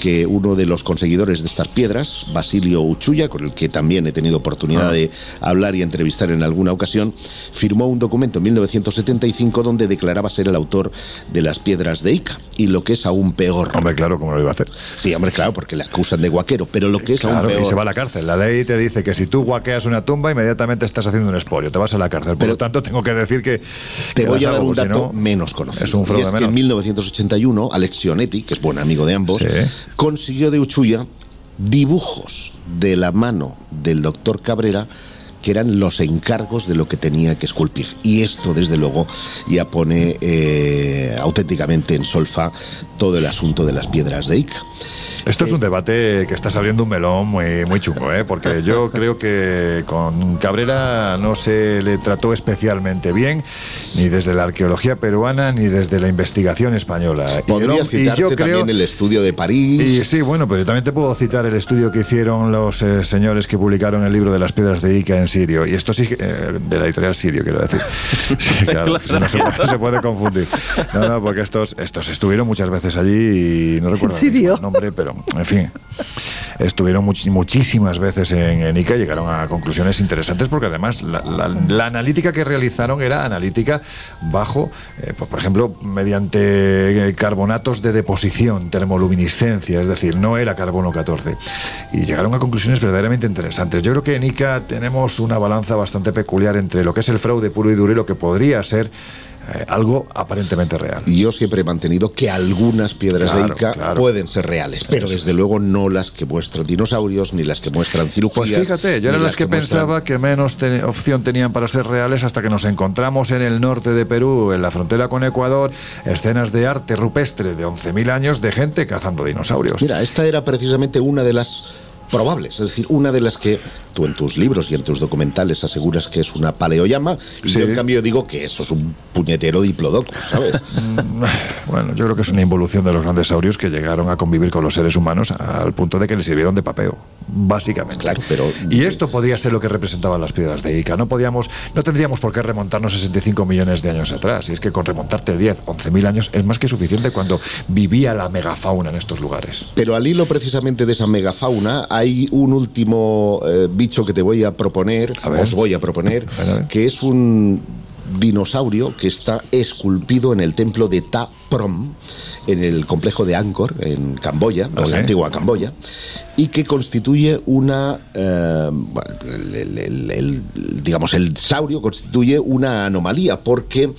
[0.04, 4.12] que uno de los conseguidores de estas piedras, Basilio Uchuya, con el que también he
[4.12, 4.92] tenido oportunidad Ah.
[4.92, 5.08] de
[5.40, 7.14] hablar y entrevistar en alguna ocasión,
[7.54, 10.92] firmó un documento en 1975 donde declaraba ser el autor
[11.32, 12.38] de las piedras de Ica.
[12.58, 13.70] Y lo que es aún peor.
[13.74, 14.70] Hombre, claro, ¿cómo lo iba a hacer?
[14.98, 17.62] Sí, hombre, claro, porque le acusan de guaquero, pero lo que es Claro, aún peor.
[17.62, 18.26] y se va a la cárcel.
[18.26, 21.72] La ley te dice que si tú guaqueas una tumba, inmediatamente estás haciendo un expolio,
[21.72, 22.36] te vas a la cárcel.
[22.36, 23.62] Por lo tanto, tengo que decir que.
[24.14, 25.84] Te que voy a dar algo, un si dato no, menos conocido.
[25.86, 26.48] Es un fraude es que menos.
[26.50, 29.40] en 1981, Alexionetti, que es buen amigo de ambos,
[29.96, 31.06] consiguió de Uchuya
[31.58, 34.88] dibujos de la mano del doctor Cabrera
[35.44, 37.86] que eran los encargos de lo que tenía que esculpir.
[38.02, 39.06] Y esto, desde luego,
[39.46, 42.50] ya pone eh, auténticamente en solfa
[42.96, 44.62] todo el asunto de las piedras de Ica.
[45.26, 48.24] Esto es un debate que estás abriendo un melón muy, muy chungo, ¿eh?
[48.24, 53.42] porque yo creo que con Cabrera no se le trató especialmente bien,
[53.96, 57.26] ni desde la arqueología peruana, ni desde la investigación española.
[57.46, 59.80] Y Podría y citarte yo creo- también el estudio de París.
[59.80, 63.02] y sí, bueno, pero yo también te puedo citar el estudio que hicieron los eh,
[63.04, 65.66] señores que publicaron el libro de las piedras de Ica en Sirio.
[65.66, 67.80] Y esto sí, eh, de la editorial Sirio, quiero decir.
[68.44, 70.46] Sí, claro, no se puede, se puede confundir.
[70.92, 75.13] No, no, porque estos, estos estuvieron muchas veces allí y no recuerdo el nombre, pero
[75.36, 75.70] en fin,
[76.58, 82.32] estuvieron much- muchísimas veces en, en Ica llegaron a conclusiones interesantes porque además la analítica
[82.32, 83.82] que realizaron era analítica
[84.22, 84.70] bajo,
[85.02, 90.90] eh, pues, por ejemplo, mediante eh, carbonatos de deposición, termoluminiscencia, es decir, no era carbono
[90.92, 91.36] 14.
[91.92, 93.82] Y llegaron a conclusiones verdaderamente interesantes.
[93.82, 97.18] Yo creo que en Ica tenemos una balanza bastante peculiar entre lo que es el
[97.18, 98.90] fraude puro y duro y lo que podría ser
[99.54, 101.02] eh, algo aparentemente real.
[101.06, 104.00] Y yo siempre he mantenido que algunas piedras Claro, de Ica claro.
[104.00, 108.08] pueden ser reales, pero desde luego no las que muestran dinosaurios, ni las que muestran
[108.08, 108.48] cirugías.
[108.48, 112.24] Pues fíjate, yo era las que, pensaba que menos te- opción tenían para ser reales
[112.24, 115.70] hasta que nos encontramos en el norte de Perú, en la frontera con Ecuador,
[116.04, 119.80] escenas de arte rupestre de 11.000 años de gente cazando dinosaurios.
[119.82, 121.64] Mira, esta era precisamente una de las
[122.10, 123.58] probables, es decir, una de las que
[123.92, 127.58] tú en tus libros y en tus documentales aseguras que es una paleoyama, y Sí.
[127.60, 130.54] yo en cambio digo que eso es un puñetero diplodocus, ¿sabes?
[130.74, 131.24] Mm,
[131.66, 134.50] Bueno, yo creo que es una involución de los grandes saurios que llegaron a convivir
[134.50, 136.96] con los seres humanos al punto de que les sirvieron de papeo,
[137.28, 137.98] básicamente.
[138.02, 140.96] Claro, pero- Y esto podría ser lo que representaban las piedras de Ica.
[140.96, 144.48] No podíamos, no tendríamos por qué remontarnos 65 millones de años atrás.
[144.48, 148.14] Y es que con remontarte 10, 11 mil años es más que suficiente cuando vivía
[148.14, 149.66] la megafauna en estos lugares.
[149.74, 154.42] Pero al hilo precisamente de esa megafauna hay un último eh, bicho que te voy
[154.44, 156.66] a proponer, A os voy a proponer, A ver, a ver.
[156.68, 157.60] que es un
[158.18, 161.94] dinosaurio que está esculpido en el templo de Ta Prom,
[162.46, 165.72] en el complejo de Angkor, en Camboya, o ¿Ah, en la antigua Camboya,
[166.36, 170.42] y que constituye una, eh, bueno, el- el- el- el-
[170.82, 173.94] digamos, el saurio constituye una anomalía porque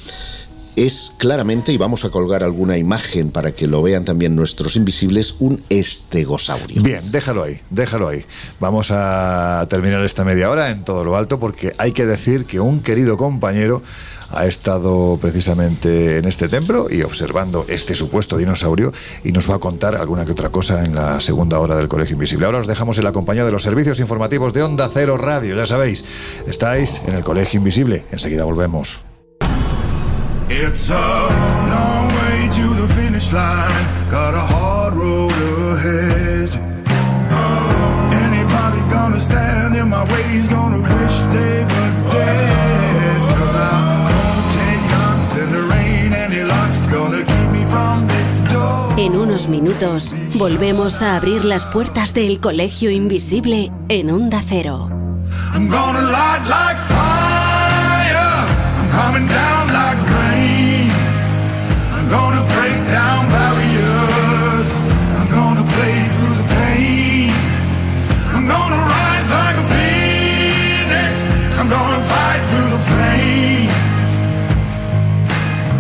[0.76, 5.36] es claramente, y vamos a colgar alguna imagen para que lo vean también nuestros invisibles,
[5.40, 6.82] un estegosaurio.
[6.82, 8.26] Bien, déjalo ahí, déjalo ahí.
[8.60, 12.60] Vamos a terminar esta media hora en todo lo alto porque hay que decir que
[12.60, 13.82] un querido compañero
[14.30, 18.92] ha estado precisamente en este templo y observando este supuesto dinosaurio
[19.24, 22.16] y nos va a contar alguna que otra cosa en la segunda hora del Colegio
[22.16, 22.46] Invisible.
[22.46, 25.66] Ahora os dejamos en la compañía de los servicios informativos de Onda Cero Radio, ya
[25.66, 26.04] sabéis,
[26.48, 28.04] estáis en el Colegio Invisible.
[28.12, 29.15] Enseguida volvemos.
[30.48, 33.86] It's a long way to the finish line.
[34.12, 36.50] Got a hard road ahead.
[38.14, 43.22] Anybody gonna stand in my way is gonna wish they were dead.
[43.40, 46.14] Cause I'm gonna take knocks in the rain.
[46.14, 48.94] Any luck's gonna keep me from this door.
[48.98, 54.92] En unos minutos volvemos a abrir las puertas del Colegio Invisible en Onda Cero.
[55.56, 58.46] I'm gonna light like fire.
[58.78, 59.75] I'm coming down.
[62.06, 64.78] I'm gonna break down barriers.
[65.18, 67.32] I'm gonna play through the pain.
[68.30, 71.26] I'm gonna rise like a phoenix.
[71.58, 73.70] I'm gonna fight through the flame.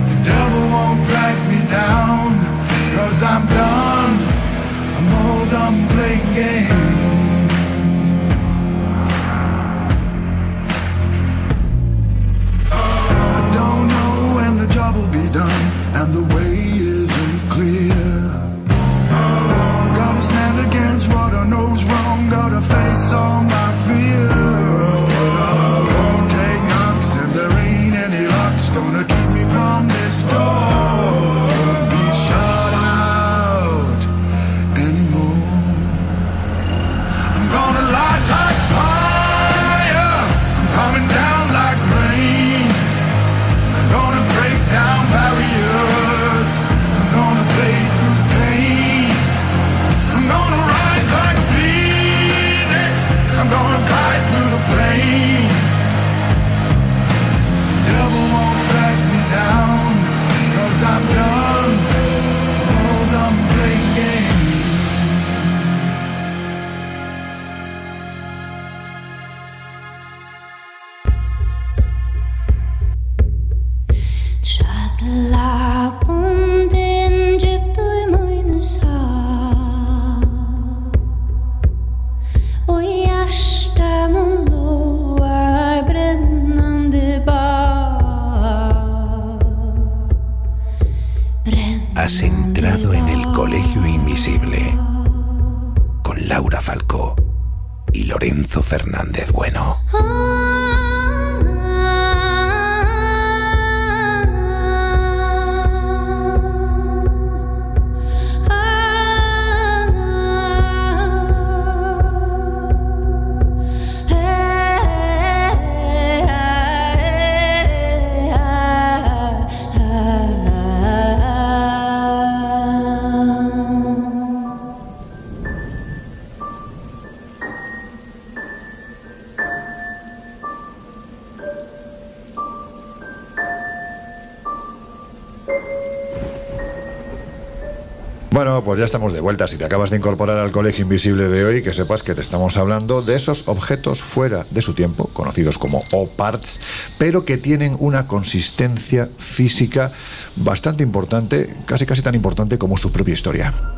[0.09, 2.33] The devil won't drag me down.
[2.95, 4.13] Cause I'm done.
[4.97, 7.51] I'm all done playing games.
[12.71, 16.55] I don't know when the job will be done and the way
[17.01, 18.15] isn't clear.
[19.99, 24.44] Gotta stand against what I know's wrong, gotta face all my fear.
[138.55, 139.49] Bueno, pues ya estamos de vuelta.
[139.49, 142.55] Si te acabas de incorporar al Colegio Invisible de hoy, que sepas que te estamos
[142.55, 146.61] hablando de esos objetos fuera de su tiempo, conocidos como O-Parts,
[146.97, 149.91] pero que tienen una consistencia física
[150.37, 153.74] bastante importante, casi casi tan importante como su propia historia.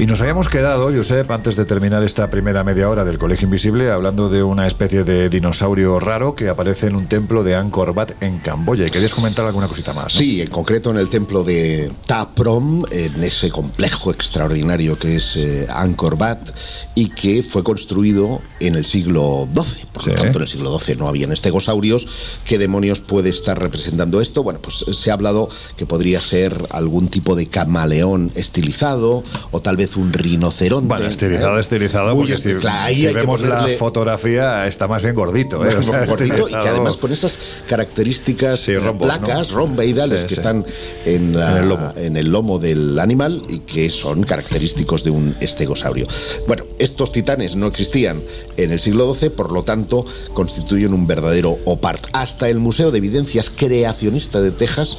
[0.00, 3.90] Y nos habíamos quedado, Josep, antes de terminar esta primera media hora del Colegio Invisible,
[3.90, 8.12] hablando de una especie de dinosaurio raro que aparece en un templo de Angkor Wat
[8.22, 8.86] en Camboya.
[8.86, 10.14] ¿Y querías comentar alguna cosita más?
[10.14, 10.18] ¿no?
[10.18, 15.36] Sí, en concreto en el templo de Ta Prom, en ese complejo extraordinario que es
[15.36, 16.48] eh, Angkor Wat
[16.94, 19.84] y que fue construido en el siglo XII.
[19.92, 22.06] Por lo tanto, en el siglo XII no habían estegosaurios.
[22.46, 24.42] ¿Qué demonios puede estar representando esto?
[24.42, 29.76] Bueno, pues se ha hablado que podría ser algún tipo de camaleón estilizado o tal
[29.76, 30.88] vez un rinoceronte.
[30.88, 31.60] Bueno, estilizado, ¿eh?
[31.60, 35.64] estilizado, Muy porque si, claro, vemos ponerle- la fotografía está más bien gordito.
[35.66, 35.74] ¿eh?
[35.80, 37.36] O sea, gordito y que además con esas
[37.84, 39.56] características Sí, rombos, placas ¿no?
[39.56, 40.40] romboidales Sí, que sí.
[40.40, 40.64] están
[41.06, 41.92] en, la- En el lomo.
[41.96, 46.06] en el lomo del animal y que son característicos de un estegosaurio.
[46.46, 48.22] Bueno, estos titanes no existían
[48.56, 52.06] en el siglo XII, por lo tanto constituyen un verdadero opart.
[52.12, 54.96] Hasta el Museo de Evidencias Creacionista de Texas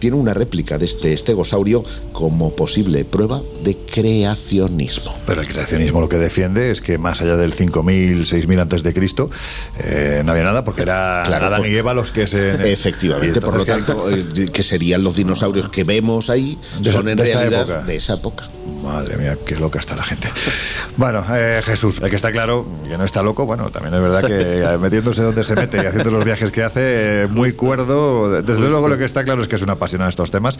[0.00, 3.76] tiene una réplica de este estegosaurio como posible prueba de
[4.34, 5.16] creacionismo.
[5.26, 8.92] Pero el creacionismo lo que defiende es que más allá del 5000, 6000 antes de
[8.94, 9.30] Cristo
[9.78, 13.40] eh, no había nada porque era Claro, Adán por- y Eva los que se Efectivamente,
[13.40, 16.98] por lo entonces, ¿qué- tanto, eh, que serían los dinosaurios que vemos ahí, De esa-
[16.98, 17.82] son en de esa realidad época.
[17.86, 18.48] de esa época.
[18.82, 20.28] Madre mía, qué loca está la gente.
[20.96, 24.22] Bueno, eh, Jesús, el que está claro que no está loco, bueno, también es verdad
[24.24, 26.80] que eh, metiéndose donde se mete y haciendo los viajes que hace,
[27.24, 28.42] eh, muy cuerdo.
[28.42, 30.58] Desde luego lo que está claro es que es un apasionado de estos temas.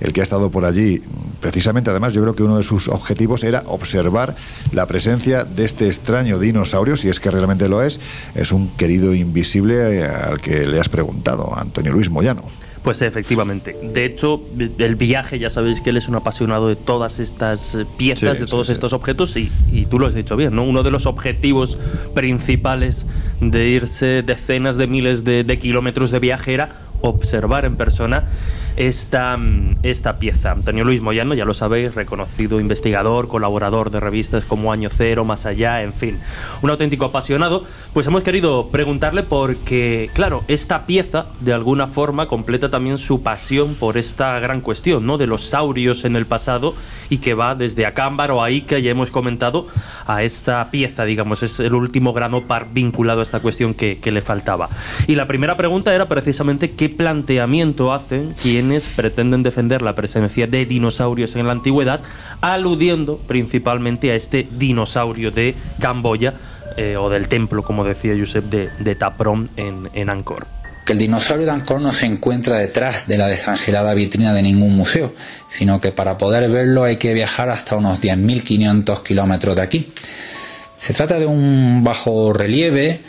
[0.00, 1.02] El que ha estado por allí,
[1.40, 3.05] precisamente además, yo creo que uno de sus objetivos
[3.42, 4.36] era observar
[4.72, 8.00] la presencia de este extraño dinosaurio, si es que realmente lo es,
[8.34, 12.44] es un querido invisible eh, al que le has preguntado, Antonio Luis Moyano.
[12.82, 13.76] Pues efectivamente.
[13.82, 14.40] De hecho,
[14.78, 18.44] el viaje, ya sabéis que él es un apasionado de todas estas eh, piezas, Sí,
[18.44, 18.74] de todos sí, sí.
[18.74, 20.62] estos objetos, y, y tú lo has dicho bien, ¿no?
[20.62, 21.78] Uno de los objetivos
[22.14, 23.04] principales
[23.40, 28.24] de irse decenas de miles de, de kilómetros de viaje era observar en persona
[28.76, 30.52] esta, mm, esta pieza.
[30.52, 35.46] Antonio Luis Moyano, ya lo sabéis, reconocido investigador, colaborador de revistas como Año Cero, Más
[35.46, 36.18] Allá, en fin,
[36.62, 42.70] un auténtico apasionado, pues hemos querido preguntarle porque, claro, esta pieza de alguna forma completa
[42.70, 45.18] también su pasión por esta gran cuestión, ¿no?
[45.18, 46.74] De los saurios en el pasado
[47.08, 49.66] y que va desde Acámbar o ahí que ya hemos comentado
[50.06, 54.12] a esta pieza, digamos, es el último grano par vinculado a esta cuestión que, que
[54.12, 54.68] le faltaba.
[55.06, 60.66] Y la primera pregunta era precisamente qué planteamiento hacen quienes pretenden defender la presencia de
[60.66, 62.00] dinosaurios en la antigüedad,
[62.40, 66.34] aludiendo principalmente a este dinosaurio de Camboya
[66.76, 70.46] eh, o del templo, como decía Josep, de, de Taprom en, Angkor.
[70.84, 74.76] que el dinosaurio de Angkor no se encuentra detrás de la desangelada vitrina de ningún
[74.76, 75.14] museo,
[75.48, 79.92] sino que para poder verlo hay que viajar hasta unos 10.500 kilómetros de aquí.
[80.80, 83.00] Se trata de un bajo relieve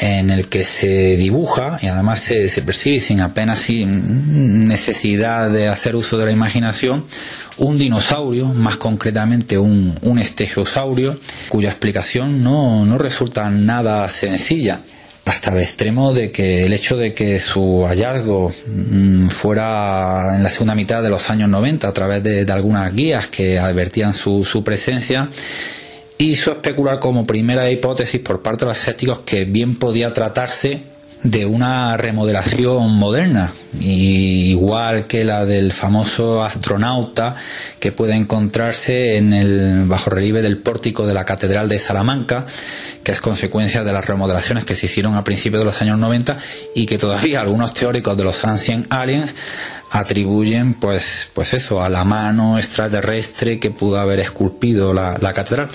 [0.00, 6.16] en el que se dibuja y además se, percibe sin apenas necesidad de hacer uso
[6.16, 7.04] de la imaginación
[7.58, 11.18] un dinosaurio, más concretamente un, un estegiosaurio,
[11.50, 14.80] cuya explicación no, no resulta nada sencilla.
[15.26, 20.48] Hasta el extremo de que el hecho de que su hallazgo mm, fuera en la
[20.48, 24.44] segunda mitad de los años 90 a través de, de algunas guías que advertían su,
[24.44, 25.28] su presencia
[26.24, 30.82] hizo especular como primera hipótesis por parte de los escépticos que bien podía tratarse
[31.22, 37.36] de una remodelación moderna, y igual que la del famoso astronauta
[37.78, 42.46] que puede encontrarse en el bajorrelieve del pórtico de la Catedral de Salamanca,
[43.02, 46.38] que es consecuencia de las remodelaciones que se hicieron a principios de los años 90
[46.74, 49.34] y que todavía algunos teóricos de los Ancient Aliens
[49.90, 55.68] atribuyen pues pues eso a la mano extraterrestre que pudo haber esculpido la, la catedral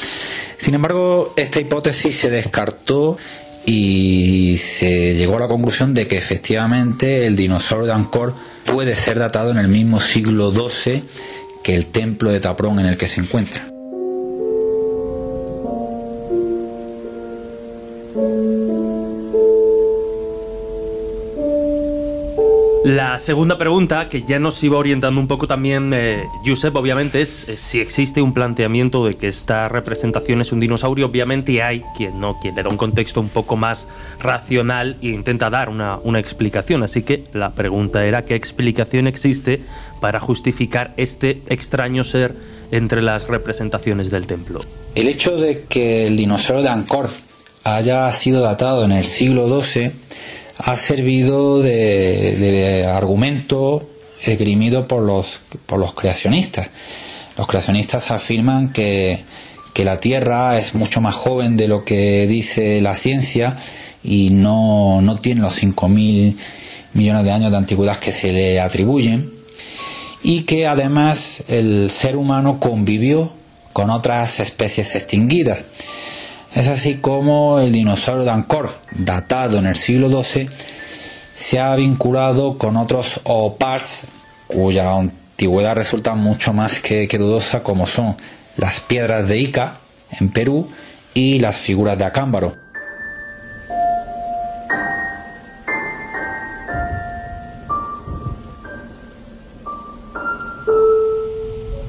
[0.57, 3.17] sin embargo esta hipótesis se descartó
[3.65, 8.35] y se llegó a la conclusión de que efectivamente el dinosaurio de Angkor
[8.65, 11.03] puede ser datado en el mismo siglo XII
[11.63, 13.74] que el templo de Taprón en el que se encuentra.
[22.85, 27.49] La segunda pregunta, que ya nos iba orientando un poco también eh, Josep, obviamente, es
[27.49, 31.07] eh, si existe un planteamiento de que esta representación es un dinosaurio.
[31.07, 33.87] Obviamente hay quien no, quien le da un contexto un poco más
[34.19, 36.83] racional e intenta dar una, una explicación.
[36.83, 39.63] Así que la pregunta era qué explicación existe
[39.99, 42.35] para justificar este extraño ser
[42.69, 44.61] entre las representaciones del templo.
[44.93, 47.09] El hecho de que el dinosaurio de Angkor
[47.63, 49.91] haya sido datado en el siglo XII
[50.57, 53.89] ha servido de, argumento
[54.23, 56.69] esgrimido por los, por los creacionistas.
[57.37, 59.25] Los creacionistas afirman que,
[59.73, 63.57] que la Tierra es mucho más joven de lo que dice la ciencia
[64.03, 66.35] y no, no tiene los 5.000
[66.93, 69.33] millones de años de antigüedad que se le atribuyen
[70.23, 73.33] y que además el ser humano convivió
[73.73, 75.59] con otras especies extinguidas.
[76.55, 80.49] Es así como el dinosaurio de Angkor, datado en el siglo XII,
[81.35, 84.07] se ha vinculado con otros oparts
[84.47, 88.15] cuya antigüedad resulta mucho más que, dudosa, como son
[88.55, 89.79] las piedras de Ica
[90.17, 90.69] en Perú
[91.13, 92.55] y las figuras de Acámbaro.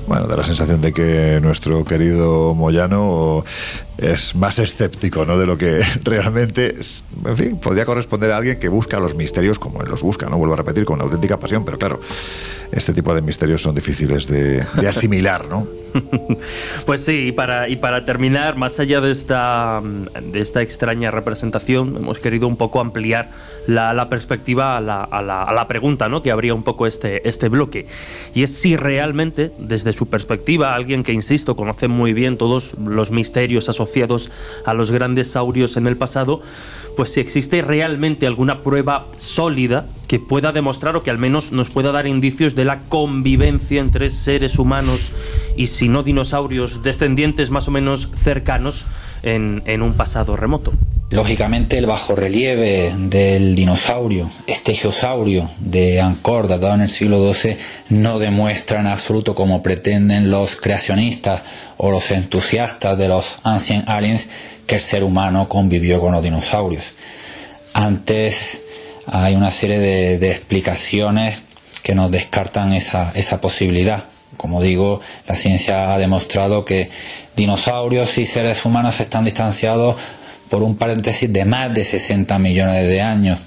[0.09, 3.45] Bueno, da la sensación de que nuestro querido Moyano
[3.99, 5.39] es más escéptico ¿no?
[5.39, 6.75] de lo que realmente,
[7.25, 10.37] en fin, podría corresponder a alguien que busca los misterios como él los busca, ¿no?
[10.37, 12.01] Vuelvo a repetir, con una auténtica pasión, pero claro,
[12.73, 15.67] este tipo de misterios son difíciles de, asimilar, ¿no?
[16.87, 21.97] pues sí, y para, y para terminar, más allá de esta, de esta extraña representación,
[21.97, 23.31] hemos querido un poco ampliar
[23.67, 26.23] la, perspectiva a la, a, la, pregunta ¿no?
[26.23, 27.87] que habría un poco este, este bloque.
[28.35, 33.11] Y es si realmente, desde su perspectiva, alguien que, insisto, conoce muy bien todos los
[33.11, 33.86] misterios asociados
[34.65, 36.43] a los grandes saurios en el pasado,
[36.97, 41.69] pues si existe realmente alguna prueba sólida que pueda demostrar o que al menos nos
[41.69, 45.13] pueda dar indicios de la convivencia entre seres humanos
[45.57, 48.87] y si no dinosaurios descendientes más o menos cercanos
[49.23, 50.73] en, un pasado remoto.
[51.11, 57.57] Lógicamente el bajorrelieve del dinosaurio, estegosaurio de Angkor, datado en el siglo XII,
[57.91, 61.43] no demuestra en absoluto como pretenden los creacionistas
[61.77, 64.27] o los entusiastas de los Ancient Aliens
[64.67, 66.93] que el ser humano convivió con los dinosaurios.
[67.73, 68.61] Antes
[69.07, 71.39] hay una serie de, explicaciones
[71.85, 74.16] que nos descartan esa posibilidad.
[74.37, 76.91] Como digo, la ciencia ha demostrado que
[77.35, 79.97] dinosaurios y seres humanos están distanciados
[80.49, 83.39] por un paréntesis de más de 60 millones de años.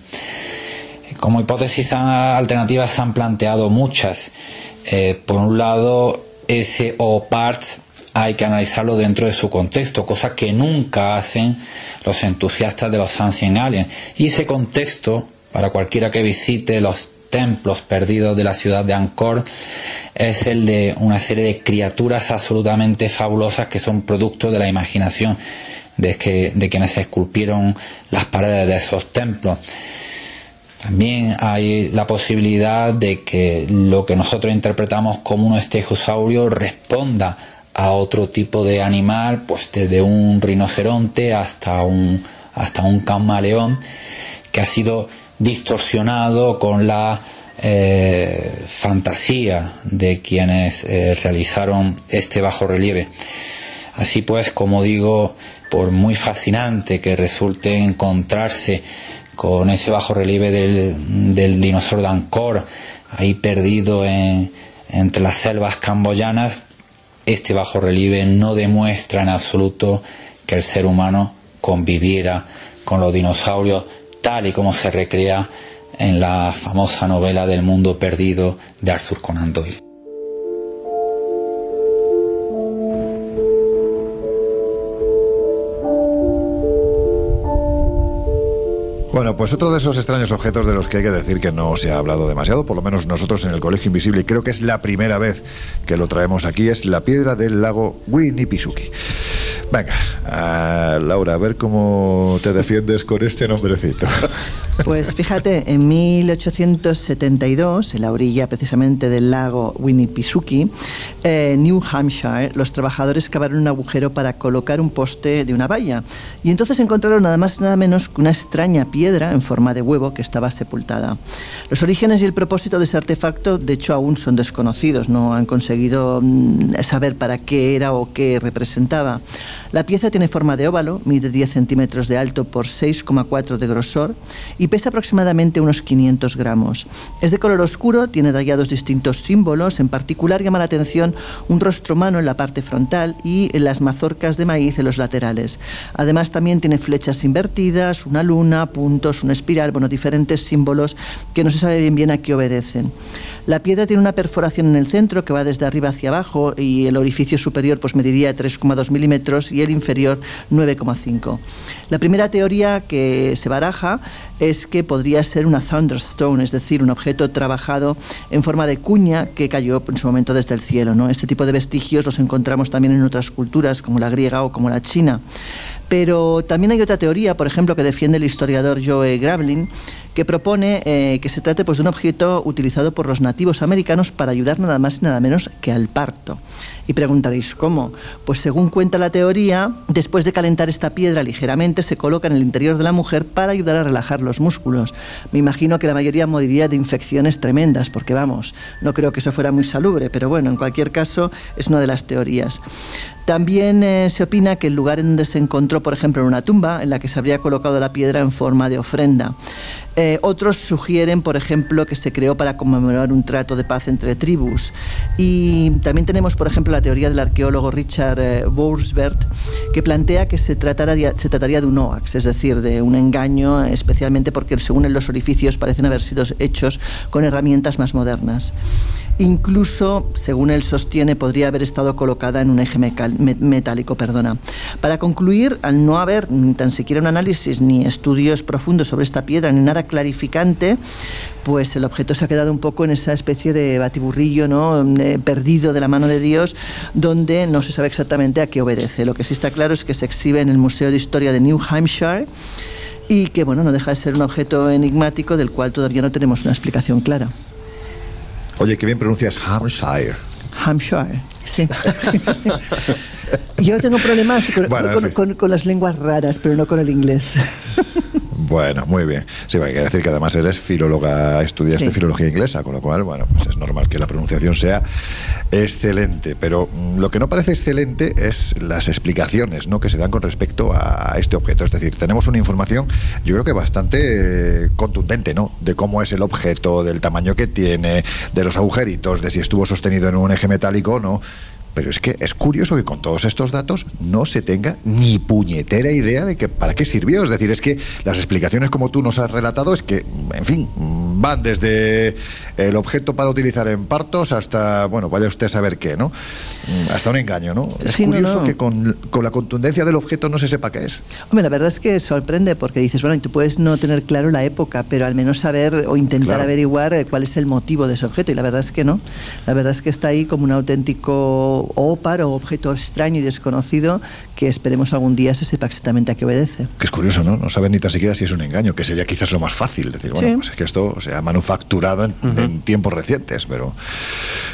[1.19, 4.31] Como hipótesis alternativas se han planteado muchas.
[4.85, 7.63] Eh, por un lado, ese OPART
[8.13, 11.57] hay que analizarlo dentro de su contexto, cosa que nunca hacen
[12.05, 13.87] los entusiastas de los Ancient Aliens.
[14.17, 19.43] Y ese contexto, para cualquiera que visite los templos perdidos de la ciudad de Angkor,
[20.15, 25.37] es el de una serie de criaturas absolutamente fabulosas que son producto de la imaginación
[25.97, 27.75] de, que, de quienes esculpieron
[28.11, 29.59] las paredes de esos templos.
[30.81, 37.37] También hay la posibilidad de que lo que nosotros interpretamos como un estegosaurio responda
[37.73, 42.23] a otro tipo de animal, pues desde un rinoceronte hasta un,
[42.53, 43.79] hasta un camaleón,
[44.51, 45.09] que ha sido
[45.39, 47.21] distorsionado con la
[47.61, 53.09] eh, fantasía de quienes eh, realizaron este bajo relieve.
[53.95, 55.35] Así pues, como digo,
[55.69, 58.83] por muy fascinante que resulte encontrarse
[59.35, 62.63] con ese bajo relieve del, dinosaurio de
[63.11, 66.53] ahí perdido entre las selvas camboyanas,
[67.25, 70.03] este bajo relieve no demuestra en absoluto
[70.45, 72.45] que el ser humano conviviera
[72.83, 73.85] con los dinosaurios
[74.21, 75.49] tal y como se recrea
[75.97, 79.88] en la famosa novela del mundo perdido de Arthur Conan Doyle.
[89.11, 91.75] Bueno, pues otro de esos extraños objetos de los que hay que decir que no
[91.75, 94.51] se ha hablado demasiado, por lo menos nosotros en el Colegio Invisible, y creo que
[94.51, 95.43] es la primera vez
[95.87, 98.91] que lo traemos aquí, es la piedra del lago Winnipisuki.
[99.71, 104.05] Venga, Laura, a ver cómo te defiendes con este nombrecito.
[104.83, 110.71] Pues fíjate, en 1872, en la orilla precisamente del lago Winnipisuki,
[111.23, 116.05] eh, New Hampshire, los trabajadores cavaron un agujero para colocar un poste de una valla.
[116.43, 120.13] Y entonces encontraron nada más nada menos que una extraña piedra en forma de huevo
[120.13, 121.17] que estaba sepultada.
[121.69, 125.09] Los orígenes y el propósito de ese artefacto, de hecho, aún son desconocidos.
[125.09, 129.19] No han conseguido mm, saber para qué era o qué representaba.
[129.71, 134.15] La pieza tiene forma de óvalo, mide 10 centímetros de alto por 6,4 de grosor
[134.57, 136.87] y pesa aproximadamente unos 500 gramos.
[137.21, 141.15] Es de color oscuro, tiene tallados distintos símbolos, en particular llama la atención
[141.47, 145.59] un rostro humano en la parte frontal y las mazorcas de maíz en los laterales.
[145.95, 150.95] Además también tiene flechas invertidas, una luna, puntos, una espiral, bueno, diferentes símbolos
[151.33, 152.91] que no se sabe bien a qué obedecen.
[153.45, 156.85] La piedra tiene una perforación en el centro que va desde arriba hacia abajo y
[156.85, 160.19] el orificio superior pues mediría 3,2 milímetros y el inferior
[160.51, 161.39] 9,5.
[161.89, 164.01] La primera teoría que se baraja
[164.39, 167.97] es que podría ser una thunderstone, es decir, un objeto trabajado
[168.31, 170.95] en forma de cuña que cayó en su momento desde el cielo.
[170.95, 171.09] ¿no?
[171.09, 174.69] Este tipo de vestigios los encontramos también en otras culturas como la griega o como
[174.69, 175.19] la china.
[175.89, 179.67] Pero también hay otra teoría, por ejemplo, que defiende el historiador Joe Gravlin,
[180.13, 184.11] que propone eh, que se trate pues, de un objeto utilizado por los nativos americanos
[184.11, 186.39] para ayudar nada más y nada menos que al parto.
[186.87, 187.93] Y preguntaréis, ¿cómo?
[188.25, 192.41] Pues según cuenta la teoría, después de calentar esta piedra ligeramente, se coloca en el
[192.41, 194.93] interior de la mujer para ayudar a relajar los músculos.
[195.31, 199.31] Me imagino que la mayoría moriría de infecciones tremendas, porque vamos, no creo que eso
[199.31, 202.61] fuera muy salubre, pero bueno, en cualquier caso es una de las teorías.
[203.25, 206.41] También eh, se opina que el lugar en donde se encontró, por ejemplo, en una
[206.41, 209.35] tumba en la que se habría colocado la piedra en forma de ofrenda.
[209.95, 214.15] Eh, otros sugieren, por ejemplo, que se creó para conmemorar un trato de paz entre
[214.15, 214.71] tribus.
[215.17, 218.45] Y también tenemos, por ejemplo, la teoría del arqueólogo Richard eh,
[219.73, 223.63] que plantea que se, trataría, se trataría de un hoax, es decir, de un engaño,
[223.65, 228.53] especialmente porque según él los orificios parecen haber sido hechos con herramientas más modernas.
[229.19, 233.95] Incluso, según él sostiene, podría haber estado colocada en un eje metálico.
[233.95, 234.37] Perdona.
[234.79, 239.25] Para concluir, al no haber ni tan siquiera un análisis ni estudios profundos sobre esta
[239.25, 240.77] piedra ni nada clarificante,
[241.43, 244.83] pues el objeto se ha quedado un poco en esa especie de batiburrillo ¿no?
[244.97, 246.55] Eh, perdido de la mano de Dios,
[246.93, 249.03] donde no se sabe exactamente a qué obedece.
[249.03, 251.41] Lo que sí está claro es que se exhibe en el Museo de Historia de
[251.41, 252.25] New Hampshire
[253.09, 256.43] y que bueno, no deja de ser un objeto enigmático del cual todavía no tenemos
[256.43, 257.29] una explicación clara.
[258.59, 260.15] Oye, qué bien pronuncias Hampshire.
[260.65, 261.67] Hampshire, sí.
[263.57, 264.43] Yo tengo problemas
[265.13, 267.33] con, las lenguas raras, pero no con el inglés.
[268.47, 269.25] Bueno, muy bien.
[269.47, 273.27] Sí, hay que decir que además eres filóloga, estudiaste filología inglesa, con lo cual, bueno,
[273.33, 274.81] pues es normal que la pronunciación sea
[275.51, 276.37] excelente.
[276.39, 279.81] Pero mm, lo que no parece excelente es las explicaciones ¿no?
[279.81, 281.65] que se dan con respecto a este objeto.
[281.65, 282.87] Es decir, tenemos una información,
[283.25, 285.51] yo creo que bastante eh, contundente, ¿no?
[285.59, 289.65] De cómo es el objeto, del tamaño que tiene, de los agujeritos, de si estuvo
[289.65, 291.21] sostenido en un eje metálico o no
[291.79, 295.89] pero es que es curioso que con todos estos datos no se tenga ni puñetera
[295.89, 297.23] idea de que para qué sirvió.
[297.23, 300.67] Es decir, es que las explicaciones como tú nos has relatado es que, en fin,
[300.75, 302.15] van desde
[302.57, 306.11] el objeto para utilizar en partos hasta, bueno, vaya usted a saber qué, ¿no?
[306.93, 307.69] Hasta un engaño, ¿no?
[307.81, 311.01] Es curioso que con, la contundencia del objeto no se sepa qué es.
[311.29, 314.43] Hombre, la verdad es que sorprende porque dices, bueno, tú puedes no tener claro la
[314.43, 318.05] época, pero al menos saber o intentar averiguar eh, cuál es el motivo de ese
[318.05, 318.33] objeto.
[318.33, 318.99] Y la verdad es que no.
[319.47, 324.01] La verdad es que está ahí como un auténtico o o objeto extraño y desconocido
[324.35, 326.67] que esperemos algún día se sepa exactamente a qué obedece.
[326.77, 327.37] Que es curioso, ¿no?
[327.37, 329.91] No saben ni tan siquiera si es un engaño, que sería quizás lo más fácil.
[329.91, 333.73] Decir, bueno, pues es que esto se ha manufacturado en tiempos recientes, pero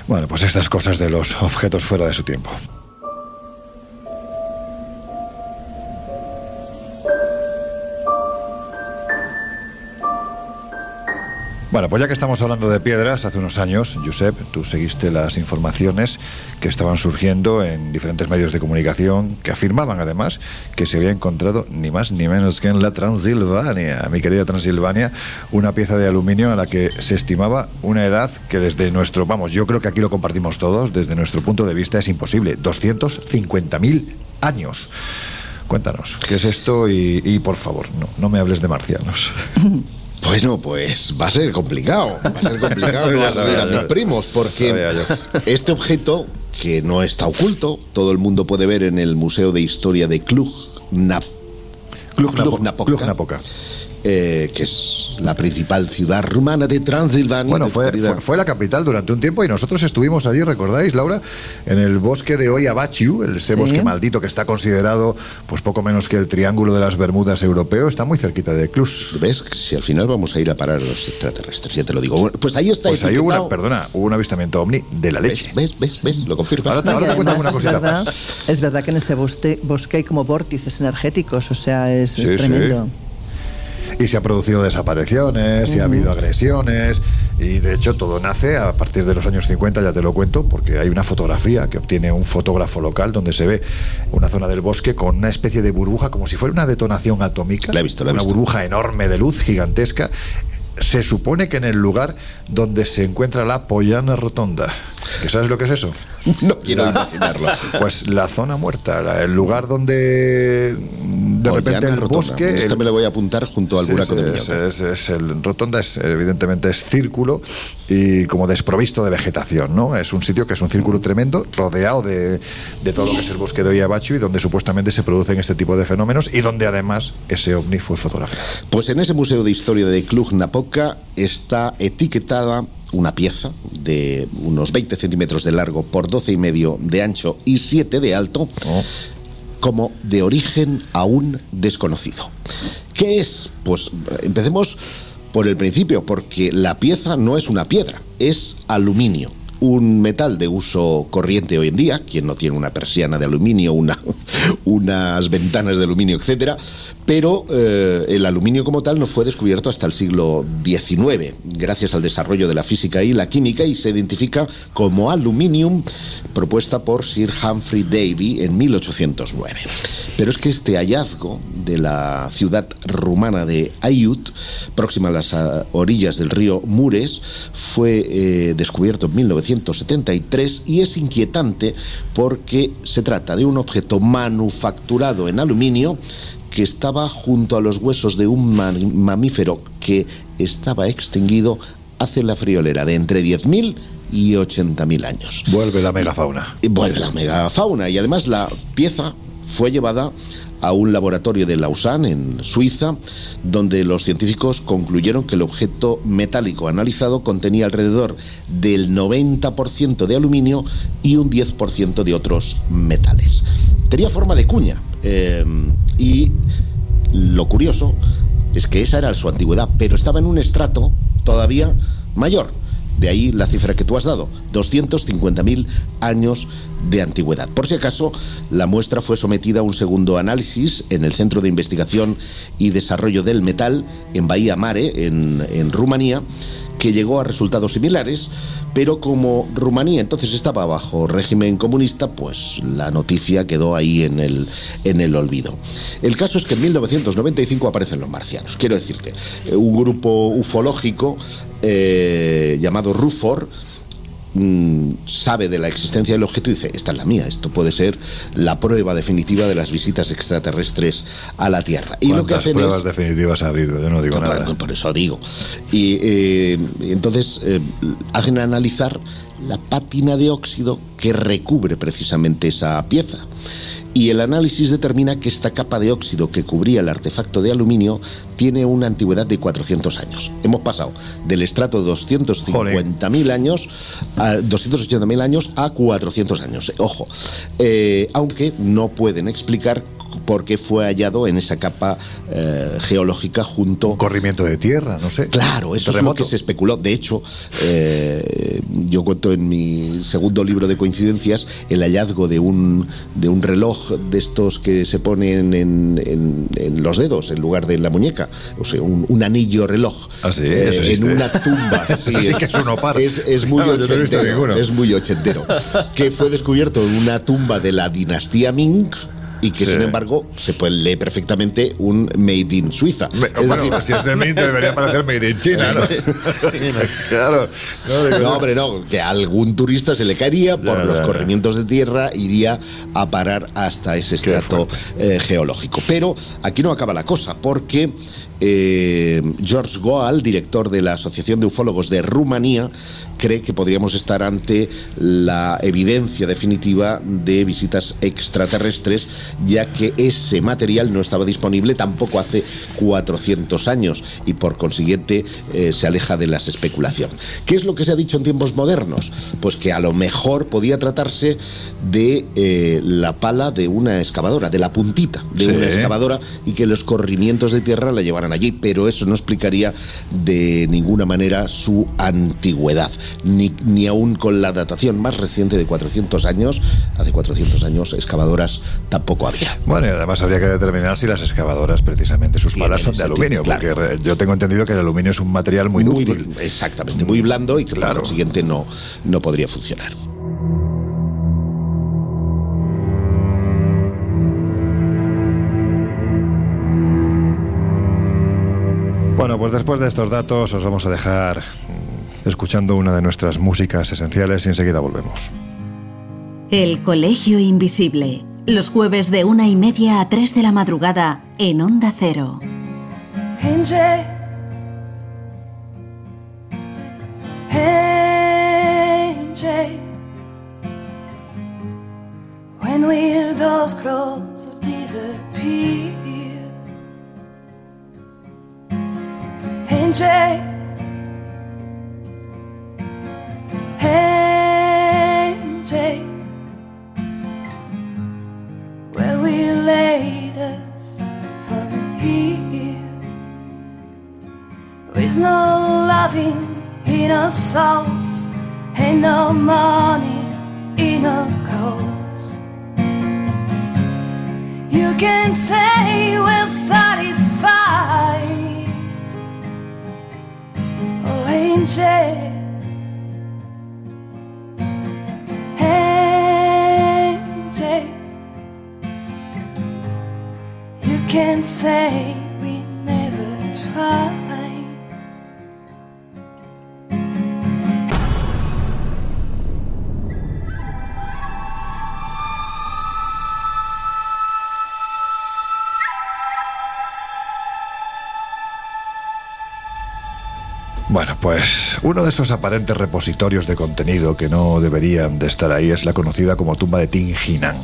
[0.08, 2.52] bueno, pues estas cosas de los objetos fuera de su tiempo.
[11.76, 15.38] Bueno, pues ya que estamos hablando de piedras, hace unos años, Josep, tú seguiste las
[15.38, 16.22] informaciones
[16.62, 20.40] que estaban surgiendo en diferentes medios de comunicación que afirmaban además
[20.78, 25.12] que se había encontrado ni más ni menos que en la Transilvania, mi querida Transilvania,
[25.52, 29.52] una pieza de aluminio a la que se estimaba una edad que desde nuestro, vamos,
[29.52, 34.14] yo creo que aquí lo compartimos todos, desde nuestro punto de vista es imposible, 250.000
[34.40, 34.90] años.
[35.68, 36.88] Cuéntanos, ¿qué es esto?
[36.88, 39.34] Y, y por favor, no, no me hables de marcianos.
[40.26, 42.18] Bueno, pues va a ser complicado.
[42.24, 43.08] Va a ser complicado
[43.62, 44.94] a mis primos, porque
[45.46, 46.26] este objeto,
[46.60, 50.22] que no está oculto, todo el mundo puede ver en el Museo de Historia de
[50.22, 51.30] Cluj-Napoca,
[52.16, 53.40] Cluj-Napoca,
[54.08, 57.50] eh, que es la principal ciudad rumana de Transilvania.
[57.50, 61.22] Bueno, fue, fue, fue la capital durante un tiempo y nosotros estuvimos allí, ¿recordáis, Laura?
[61.66, 63.56] En el bosque de Oyabachiu, ese Sí.
[63.56, 65.16] bosque maldito que está considerado
[65.48, 69.18] pues poco menos que el Triángulo de las Bermudas europeo, está muy cerquita de Clus.
[69.20, 69.44] ¿Ves?
[69.52, 72.18] Si al final vamos a ir a parar a los extraterrestres, ya te lo digo.
[72.18, 75.20] Bueno, pues ahí está Pues ahí hubo una, perdona, hubo un avistamiento ovni de la
[75.20, 75.52] leche.
[75.56, 75.74] ¿Ves?
[75.80, 76.02] ¿Ves?
[76.04, 76.18] ¿Ves?
[76.28, 76.72] Lo confirma.
[76.74, 78.16] Ahora ahora te cuento además alguna es cosita verdad, más.
[78.50, 82.24] es verdad que en ese bosque, bosque hay como vórtices energéticos, o sea, es, Sí,
[82.24, 82.36] es sí.
[83.98, 87.02] Y se han producido desapariciones, y ha habido agresiones,
[87.40, 90.44] y de hecho todo nace a partir de los años 50, ya te lo cuento,
[90.48, 93.62] porque hay una fotografía que obtiene un fotógrafo local donde se ve
[94.12, 97.72] una zona del bosque con una especie de burbuja, como si fuera una detonación atómica.
[97.72, 98.34] La he visto, la he una visto.
[98.36, 100.10] burbuja enorme de luz, gigantesca.
[100.78, 102.18] Se supone que en el lugar
[102.50, 104.74] donde se encuentra la Pollana Rotonda.
[105.22, 105.92] ¿Que ¿Sabes lo que es eso?
[106.42, 107.48] No quiero La- imaginarlo.
[107.80, 112.28] Pues la zona muerta, la- el lugar donde de repente el Rotonda.
[112.30, 112.50] bosque...
[112.62, 114.82] Esta el- me la voy a apuntar junto al Sí, buraco sí, de es, es-
[114.82, 117.42] es el rotonda es evidentemente es círculo
[117.88, 119.96] y como desprovisto de vegetación, ¿no?
[119.96, 122.40] Es un sitio que es un círculo tremendo, rodeado de,
[122.84, 125.54] de todo lo que es el bosque de Oyabachu y donde supuestamente se producen este
[125.56, 128.44] tipo de fenómenos y donde además ese ovni fue fotografiado.
[128.72, 134.96] Pues en ese Museo de Historia de Cluj-Napoca está etiquetada una pieza de unos 20
[134.96, 138.84] centímetros de largo por 12 y medio de ancho y 7 de alto Oh.
[139.60, 142.30] como de origen aún desconocido.
[142.94, 143.50] ¿Qué es?
[143.64, 144.78] Pues eh, empecemos
[145.32, 149.32] por el principio, porque la pieza no es una piedra, es aluminio.
[149.60, 153.74] Un metal de uso corriente hoy en día, quien no tiene una persiana de aluminio,
[153.74, 153.98] una,
[154.66, 156.58] unas ventanas de aluminio, etcétera,
[157.06, 162.02] pero eh, el aluminio como tal no fue descubierto hasta el siglo XIX, gracias al
[162.02, 165.84] desarrollo de la física y la química, y se identifica como aluminium,
[166.34, 169.60] propuesta por Sir Humphrey Davy en 1809.
[170.18, 174.32] Pero es que este hallazgo de la ciudad rumana de Aiut,
[174.74, 175.36] próxima a las
[175.74, 177.22] orillas del río Mures,
[177.54, 179.16] fue eh, descubierto en
[179.50, 181.76] 1973 y es inquietante
[182.14, 185.98] porque se trata de un objeto manufacturado en aluminio
[186.50, 190.06] que estaba junto a los huesos de un ma- mamífero que
[190.40, 191.60] estaba extinguido
[192.00, 193.76] hace la friolera de entre 10.000
[194.12, 195.44] y 80.000 años.
[195.52, 196.58] Vuelve la megafauna.
[196.62, 199.14] Y vuelve la megafauna y además la pieza
[199.58, 200.12] fue llevada
[200.66, 202.96] a un laboratorio de Lausanne, en Suiza,
[203.44, 208.16] donde los científicos concluyeron que el objeto metálico analizado contenía alrededor
[208.48, 210.66] del 90% de aluminio
[211.04, 213.44] y un 10% de otros metales.
[213.90, 215.46] Tenía forma de cuña eh,
[216.00, 216.32] y
[217.12, 217.94] lo curioso
[218.56, 220.92] es que esa era su antigüedad, pero estaba en un estrato
[221.24, 221.76] todavía
[222.16, 222.65] mayor.
[223.00, 225.68] De ahí la cifra que tú has dado, 250.000
[226.00, 226.48] años
[226.90, 227.50] de antigüedad.
[227.50, 228.12] Por si acaso,
[228.52, 232.18] la muestra fue sometida a un segundo análisis en el Centro de Investigación
[232.58, 236.22] y Desarrollo del Metal en Bahía Mare, en, en Rumanía,
[236.80, 238.30] que llegó a resultados similares,
[238.74, 244.48] pero como Rumanía entonces estaba bajo régimen comunista, pues la noticia quedó ahí en el,
[244.84, 245.58] en el olvido.
[246.02, 248.58] El caso es que en 1995 aparecen los marcianos.
[248.58, 249.14] Quiero decirte,
[249.52, 251.16] un grupo ufológico
[251.62, 253.48] eh, llamado RUFOR
[254.36, 257.72] mm, sabe de la existencia del objeto y dice, esta es la mía, esto puede
[257.72, 257.98] ser
[258.36, 261.04] la prueba definitiva de las visitas extraterrestres
[261.38, 261.98] a la Tierra.
[262.00, 263.82] Y lo que ¿Cuántas hacen pruebas es, definitivas ha habido?
[263.82, 264.56] Yo no digo por, nada.
[264.56, 265.20] por eso digo.
[265.72, 267.60] Y eh, entonces eh,
[268.14, 269.00] hacen analizar
[269.48, 273.26] la pátina de óxido que recubre precisamente esa pieza.
[273.94, 278.02] Y el análisis determina que esta capa de óxido que cubría el artefacto de aluminio
[278.36, 280.32] tiene una antigüedad de 400 años.
[280.44, 280.92] Hemos pasado
[281.26, 283.70] del estrato de 250.000 años
[284.18, 286.74] a 280.000 años a 400 años.
[286.78, 287.08] Ojo,
[287.58, 289.82] eh, aunque no pueden explicar
[290.26, 291.98] por qué fue hallado en esa capa
[292.32, 295.28] eh, geológica junto Corrimiento de tierra, no sé.
[295.28, 296.78] Claro, eso es lo que se especuló.
[296.78, 297.22] De hecho,
[297.62, 303.42] eh, yo cuento en mi segundo libro de coincidencias el hallazgo de un, de un
[303.42, 307.84] reloj de estos que se ponen en, en- en los dedos en lugar de en
[307.84, 308.30] la muñeca.
[308.60, 310.08] O sea, un, un anillo reloj.
[310.24, 311.86] Ah, sí, eh, eso en una tumba.
[311.90, 313.00] Eso sí que es un opar.
[313.00, 314.56] Es, es muy Claro, no ochentero.
[314.56, 315.46] Es muy ochentero.
[315.96, 318.90] que fue descubierto en una tumba de la dinastía Ming.
[319.42, 319.72] Y que Sí.
[319.72, 323.10] sin embargo se puede leer perfectamente un Made in Suiza.
[323.14, 325.82] Me- Es bueno, decir, si es de Mint debería parecer Made in China, ¿no?
[327.10, 327.48] claro.
[328.20, 331.06] No, hombre, no, que a algún turista se le caería por Ya, los ya, ya.
[331.08, 332.60] corrimientos de tierra, iría
[332.94, 334.68] a parar hasta ese estrato
[334.98, 335.82] eh, geológico.
[335.88, 337.92] Pero aquí no acaba la cosa, porque
[338.40, 342.70] eh, George Goal, director de la Asociación de Ufólogos de Rumanía,
[343.18, 349.08] cree que podríamos estar ante la evidencia definitiva de visitas extraterrestres,
[349.46, 352.44] ya que ese material no estaba disponible tampoco hace
[352.76, 355.24] 400 años y por consiguiente
[355.54, 357.16] eh, se aleja de las especulaciones.
[357.46, 359.12] ¿Qué es lo que se ha dicho en tiempos modernos?
[359.40, 361.38] Pues que a lo mejor podía tratarse
[361.90, 365.52] de eh, la pala de una excavadora, de la puntita de Sí.
[365.52, 369.74] una excavadora y que los corrimientos de tierra la llevaran allí, pero eso no explicaría
[370.24, 372.92] de ninguna manera su antigüedad,
[373.24, 376.62] ni, ni aún con la datación más reciente de 400 años,
[376.98, 378.60] hace 400 años excavadoras
[378.90, 379.58] tampoco había.
[379.66, 383.44] Bueno, y además habría que determinar si las excavadoras, precisamente, sus palas son de aluminio,
[383.44, 383.76] claro.
[383.76, 386.36] porque yo tengo entendido que el aluminio es un material muy dúctil.
[386.40, 387.96] exactamente, muy blando y que Claro.
[387.96, 388.66] por consiguiente no,
[389.04, 389.92] no podría funcionar.
[399.56, 404.46] Después de estos datos os vamos a dejar mm, escuchando una de nuestras músicas esenciales
[404.46, 405.32] y enseguida volvemos.
[406.52, 408.26] El Colegio Invisible.
[408.46, 412.40] Los jueves de una y media a tres de la madrugada en Onda Cero.
[422.62, 423.34] When will
[424.62, 426.05] disappear?
[429.70, 430.42] Angie.
[433.80, 436.04] Angie.
[438.94, 441.00] Where we laid us
[441.48, 442.80] from here
[444.96, 448.26] with no loving in our souls
[448.78, 450.22] and no money
[450.78, 452.40] in our coats.
[454.70, 458.45] You can say we're satisfied,
[461.06, 462.18] oh angel.
[466.56, 467.84] Angel.
[470.84, 473.28] You can say we never
[473.74, 474.25] tried.
[490.96, 495.70] Bueno, pues uno de esos aparentes repositorios de contenido que no deberían de estar ahí
[495.70, 497.58] es la conocida como tumba de Tinginan,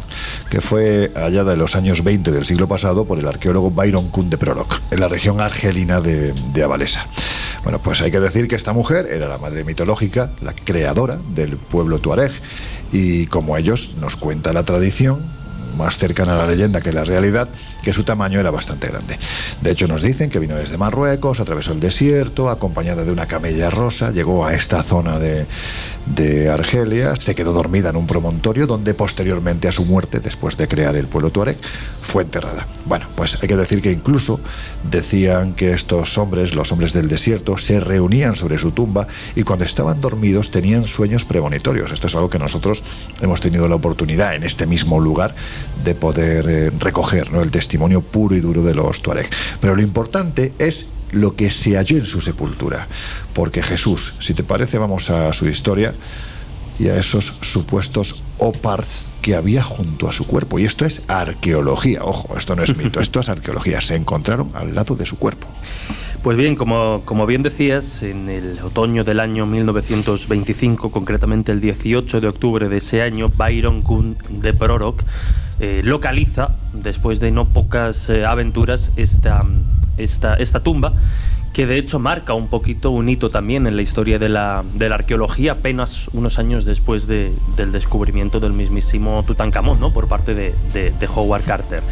[0.50, 4.30] que fue hallada en los años 20 del siglo pasado por el arqueólogo Byron Kun
[4.30, 7.08] de Prorok, en la región argelina de, de Abalesa.
[7.64, 11.56] Bueno, pues hay que decir que esta mujer era la madre mitológica, la creadora del
[11.56, 12.34] pueblo tuareg,
[12.92, 15.22] y como ellos nos cuenta la tradición,
[15.76, 17.50] más cercana a la leyenda que la realidad,
[17.84, 19.18] que su tamaño era bastante grande.
[19.62, 23.70] De hecho, nos dicen que vino desde Marruecos, atravesó el desierto, acompañada de una camella
[23.70, 25.46] rosa, llegó a esta zona de,
[26.06, 30.68] de Argelia, se quedó dormida en un promontorio donde posteriormente a su muerte, después de
[30.68, 31.58] crear el pueblo tuareg,
[32.02, 32.68] fue enterrada.
[32.86, 34.40] Bueno, pues hay que decir que incluso
[34.90, 39.66] decían que estos hombres, los hombres del desierto, se reunían sobre su tumba y cuando
[39.66, 41.92] estaban dormidos tenían sueños premonitorios.
[41.92, 42.84] Esto es algo que nosotros
[43.22, 45.36] hemos tenido la oportunidad en este mismo lugar
[45.84, 47.42] de poder eh, recoger ¿no?
[47.42, 49.30] el testimonio puro y duro de los tuareg.
[49.60, 52.88] Pero lo importante es lo que se halló en su sepultura.
[53.34, 55.94] Porque Jesús, si te parece, vamos a su historia
[56.80, 60.60] y a esos supuestos oparts que había junto a su cuerpo.
[60.60, 63.82] Y esto es arqueología, ojo, esto no es mito, esto es arqueología.
[63.82, 65.48] Se encontraron al lado de su cuerpo.
[66.24, 72.22] Pues bien, como, como bien decías, en el otoño del año 1925, concretamente el 18
[72.22, 75.02] de octubre de ese año, Byron Kuhn de Prorok
[75.60, 79.44] eh, localiza, después de no pocas eh, aventuras, esta,
[79.98, 80.94] esta, esta tumba
[81.54, 84.88] que de hecho marca un poquito un hito también en la historia de la, de
[84.90, 89.92] la arqueología, apenas unos años después de- del descubrimiento del mismísimo Tutankamón, ¿no?
[89.92, 91.84] por parte de Howard Carter.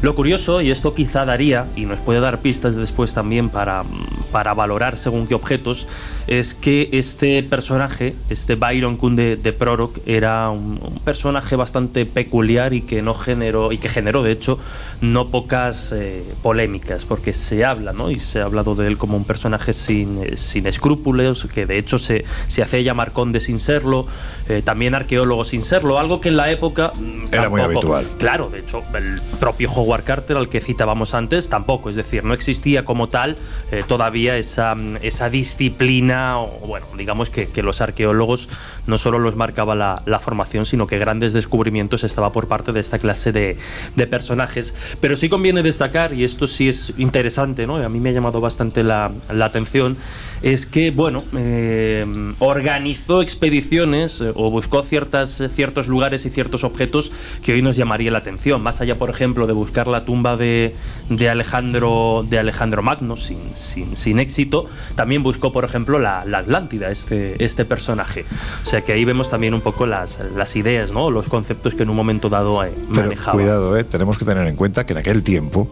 [0.00, 3.82] Lo curioso, y esto quizá daría, y nos puede dar pistas después también para,
[4.30, 5.88] para valorar según qué objetos,
[6.28, 12.06] es que este personaje, este Byron Kuhn de, de Prorok, era un, un personaje bastante
[12.06, 14.60] peculiar y que no generó, y que generó de hecho
[15.00, 18.12] no pocas eh, polémicas, porque se habla, ¿no?
[18.12, 21.76] Y se ha hablado de él como un personaje sin, eh, sin escrúpulos, que de
[21.76, 24.06] hecho se, se hace llamar conde sin serlo,
[24.48, 28.08] eh, también arqueólogo sin serlo, algo que en la época mm, Era muy habitual.
[28.18, 31.88] Claro, de hecho, el propio Howard Howard Carter, al que citábamos antes, tampoco.
[31.88, 33.38] Es decir, no existía como tal
[33.72, 38.48] eh, todavía esa, esa disciplina, o bueno, digamos que, los arqueólogos
[38.86, 42.80] no solo los marcaba la, la, formación, sino que grandes descubrimientos estaba por parte de
[42.80, 43.56] esta clase de,
[43.96, 44.74] de, personajes.
[45.00, 47.76] Pero sí conviene destacar, y esto sí es interesante, ¿no?
[47.76, 49.96] a mí me ha llamado bastante la, la atención,
[50.42, 52.06] es que, bueno, eh,
[52.38, 57.12] organizó expediciones eh, o buscó ciertas, ciertos lugares y ciertos objetos
[57.42, 58.62] que hoy nos llamaría la atención.
[58.62, 60.74] Más allá, por ejemplo, de buscar la tumba de,
[61.08, 66.38] de Alejandro, de Alejandro Magno sin, sin, sin, éxito, también buscó, por ejemplo, la, la,
[66.38, 68.24] Atlántida, este, este personaje.
[68.62, 71.10] O sea que ahí vemos también un poco las, las ideas, ¿no?
[71.10, 73.36] los conceptos que en un momento dado eh, manejaba.
[73.36, 73.84] Pero cuidado, ¿eh?
[73.84, 75.70] tenemos que tener en cuenta que en aquel tiempo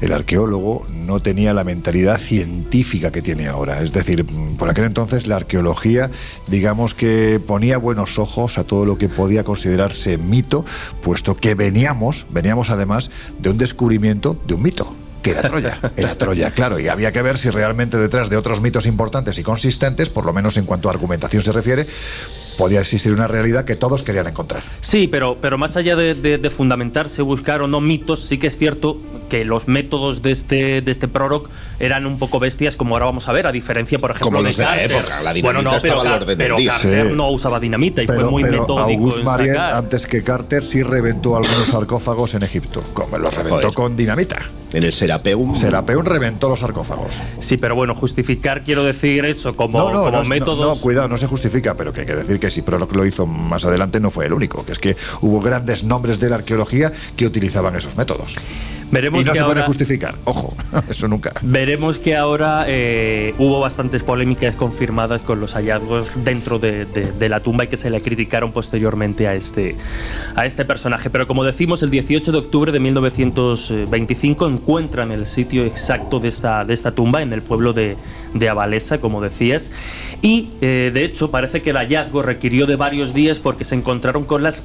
[0.00, 3.82] el arqueólogo no tenía la mentalidad científica que tiene ahora.
[3.82, 4.24] Es decir,
[4.58, 6.10] por aquel entonces la arqueología,
[6.46, 10.64] digamos que ponía buenos ojos a todo lo que podía considerarse mito,
[11.02, 15.80] puesto que veníamos, veníamos además de un descubrimiento de un mito que era Troya.
[15.96, 19.42] Era Troya, claro, y había que ver si realmente detrás de otros mitos importantes y
[19.42, 21.88] consistentes, por lo menos en cuanto a argumentación se refiere,
[22.56, 24.62] podía existir una realidad que todos querían encontrar.
[24.80, 28.46] Sí, pero, pero más allá de, de, de, fundamentarse, buscar o no mitos, sí que
[28.46, 28.98] es cierto
[29.28, 31.48] que los métodos de este, de este Prorok
[31.80, 34.56] eran un poco bestias, como ahora vamos a ver, a diferencia, por ejemplo, como los
[34.56, 34.90] de, Carter.
[34.90, 35.22] la época.
[35.22, 36.72] La dinamita bueno, no, estaba pero, al orden pero del día.
[36.72, 37.12] Carter Sí.
[37.16, 39.02] no usaba dinamita y Pero, fue muy pero metódico.
[39.02, 42.82] August Mariel, antes que Carter, sí reventó algunos sarcófagos en Egipto.
[42.94, 43.74] Como los reventó Joder.
[43.74, 44.38] con dinamita.
[44.76, 45.54] En el Serapeum.
[45.54, 47.22] Serapeum reventó los sarcófagos.
[47.38, 50.76] Sí, pero bueno, justificar quiero decir eso como, No, no, como no, métodos.
[50.76, 53.26] no, cuidado, no se justifica, pero que hay que decir que si Prorok lo hizo
[53.26, 56.92] más adelante no fue el único, que es que hubo grandes nombres de la arqueología
[57.16, 58.36] que utilizaban esos métodos.
[58.90, 60.56] Veremos y no que se puede ahora- justificar, ojo,
[60.88, 61.32] eso nunca.
[61.42, 67.28] Veremos que ahora eh, hubo bastantes polémicas confirmadas con los hallazgos dentro de, de- de
[67.28, 69.76] la tumba y que se le criticaron posteriormente a este,
[70.36, 71.10] a este personaje.
[71.10, 76.64] Pero como decimos, el 18 de octubre de 1925 encuentran el sitio exacto de esta,
[76.64, 77.96] de esta tumba en el pueblo de,
[78.34, 79.72] de Abalesa, como decías.
[80.22, 84.24] Y eh, de hecho parece que el hallazgo requirió de varios días porque se encontraron
[84.24, 84.62] con las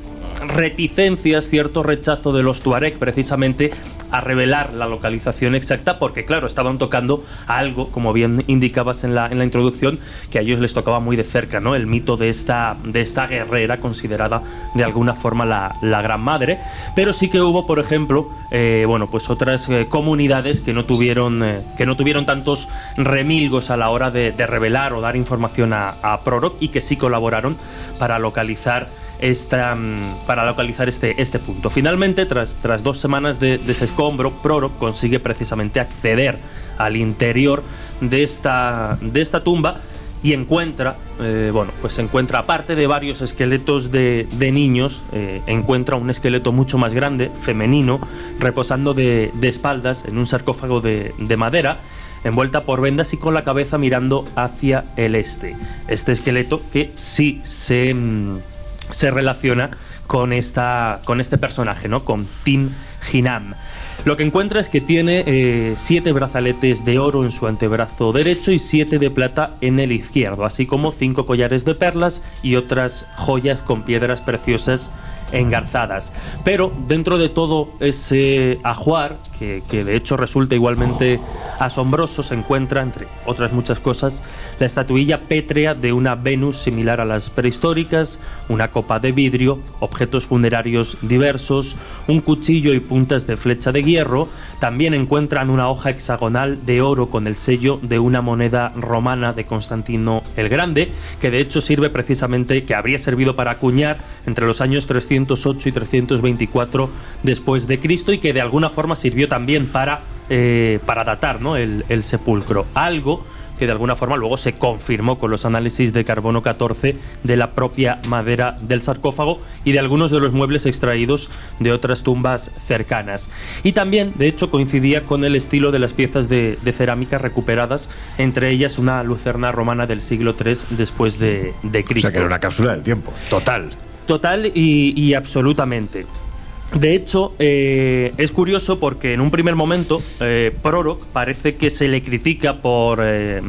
[0.47, 3.71] reticencias, cierto rechazo de los Tuareg precisamente
[4.11, 9.27] a revelar la localización exacta porque claro, estaban tocando algo, como bien indicabas en la,
[9.27, 11.75] en la introducción, que a ellos les tocaba muy de cerca, ¿no?
[11.75, 14.43] El mito de esta, de esta guerrera considerada
[14.75, 16.59] de alguna forma la, la gran madre,
[16.95, 21.43] pero sí que hubo, por ejemplo, eh, bueno, pues otras eh, comunidades que no tuvieron
[21.43, 22.67] eh, que no tuvieron tantos
[22.97, 26.97] remilgos a la hora de, revelar o dar información a, a Prorok y que sí
[26.97, 27.55] colaboraron
[27.99, 28.87] para localizar
[29.21, 31.69] esta, mm, para localizar este, este punto.
[31.69, 36.39] Finalmente, tras, tras dos semanas de, de escombro, Prorok consigue precisamente acceder
[36.77, 37.63] al interior
[38.01, 39.77] de esta, de esta tumba
[40.23, 46.09] y encuentra, eh, bueno, pues encuentra, aparte de varios esqueletos de, niños, eh, encuentra un
[46.09, 47.99] esqueleto mucho más grande, femenino,
[48.39, 51.79] reposando de, espaldas en un sarcófago de, de madera,
[52.23, 55.55] envuelta por vendas y con la cabeza mirando hacia el este.
[55.87, 57.93] Este esqueleto que sí se...
[57.93, 58.50] mm,
[58.91, 59.71] se relaciona
[60.07, 62.05] con, esta, con este personaje, ¿no?
[62.05, 62.69] Con Tim
[63.11, 63.55] Hinam.
[64.03, 68.51] Lo que encuentra es que tiene eh, siete brazaletes de oro en su antebrazo derecho
[68.51, 73.05] y siete de plata en el izquierdo, así como cinco collares de perlas y otras
[73.15, 74.91] joyas con piedras preciosas
[75.31, 76.11] engarzadas.
[76.43, 79.17] Pero dentro de todo ese ajuar,
[79.67, 81.19] que, de hecho resulta igualmente
[81.59, 84.23] asombroso, se encuentra, entre otras muchas cosas,
[84.59, 88.19] la estatuilla pétrea de una Venus similar a las prehistóricas,
[88.49, 91.75] una copa de vidrio, objetos funerarios diversos,
[92.07, 94.27] un cuchillo y puntas de flecha de hierro.
[94.59, 99.45] También encuentran una hoja hexagonal de oro con el sello de una moneda romana de
[99.45, 104.61] Constantino el Grande, que de hecho sirve precisamente, que habría servido para acuñar entre los
[104.61, 106.89] años 308 y 324
[107.23, 111.55] después de Cristo y que de alguna forma sirvió también para, eh, para datar ¿no?
[111.55, 112.65] el, el sepulcro.
[112.73, 113.23] Algo
[113.57, 117.51] que de alguna forma luego se confirmó con los análisis de carbono 14 de la
[117.51, 121.29] propia madera del sarcófago y de algunos de los muebles extraídos
[121.59, 123.29] de otras tumbas cercanas.
[123.63, 127.87] Y también, de hecho, coincidía con el estilo de las piezas de, de cerámica recuperadas,
[128.17, 132.01] entre ellas una lucerna romana del siglo III después de, de O Cristo.
[132.01, 133.69] sea que era una cápsula del tiempo, total.
[134.07, 136.05] Total y, y absolutamente.
[136.73, 141.89] De hecho, eh, es curioso porque en un primer momento eh, Prorok parece que se
[141.89, 143.41] le critica por eh,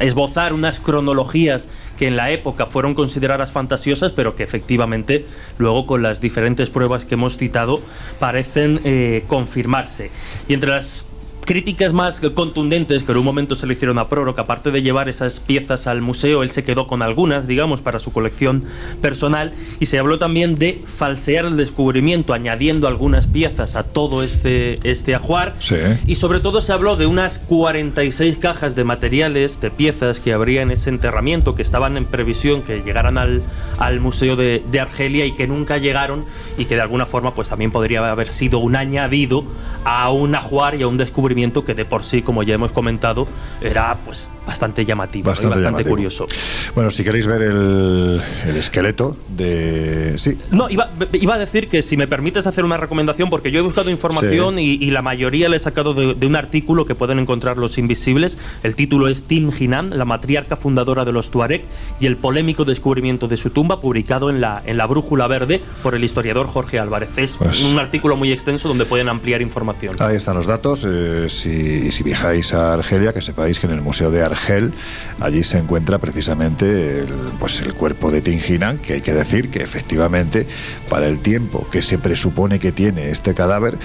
[0.00, 5.26] esbozar unas cronologías que en la época fueron consideradas fantasiosas, pero que efectivamente
[5.58, 7.80] luego con las diferentes pruebas que hemos citado
[8.18, 10.10] parecen eh, confirmarse.
[10.48, 11.04] Y entre las
[11.44, 14.80] críticas más contundentes que en un momento se le hicieron a Proro, que aparte de
[14.82, 18.64] llevar esas piezas al museo, él se quedó con algunas, digamos, para su colección
[19.00, 24.78] personal, y se habló también de falsear el descubrimiento, añadiendo algunas piezas a todo este,
[24.88, 25.76] este ajuar, Sí.
[26.06, 30.62] y sobre todo se habló de unas 46 cajas de materiales, de piezas que habría
[30.62, 33.42] en ese enterramiento, que estaban en previsión que llegaran al,
[33.78, 36.24] al Museo de, de Argelia y que nunca llegaron,
[36.56, 39.44] y que de alguna forma pues también podría haber sido un añadido
[39.84, 41.31] a un ajuar y a un descubrimiento
[41.64, 43.26] que de por sí, como ya hemos comentado,
[43.60, 45.30] era pues bastante llamativo ¿no?
[45.30, 45.90] y Bastante bastante llamativo.
[45.96, 46.26] curioso.
[46.74, 50.18] Bueno, si queréis ver el, el esqueleto de...
[50.18, 53.60] Sí, No, iba, iba a decir que si me permites hacer una recomendación, porque yo
[53.60, 56.94] he buscado información y, y la mayoría le he sacado de, de un artículo que
[56.94, 58.36] pueden encontrar los invisibles.
[58.62, 61.62] El título es Tin Jinan, la matriarca fundadora de los Tuareg
[62.00, 65.94] y el polémico descubrimiento de su tumba, publicado en la, en la Brújula Verde por
[65.94, 67.16] el historiador Jorge Álvarez.
[67.16, 69.96] Es Pues- un artículo muy extenso donde pueden ampliar información.
[70.00, 70.84] Ahí están los datos.
[70.84, 74.72] eh, si, si viajáis a Argelia, que sepáis que en el Museo de Argel,
[75.20, 79.62] allí se encuentra precisamente el, pues el cuerpo de Tinginan, que hay que decir que
[79.62, 80.46] efectivamente,
[80.88, 83.78] para el tiempo que se presupone que tiene este cadáver,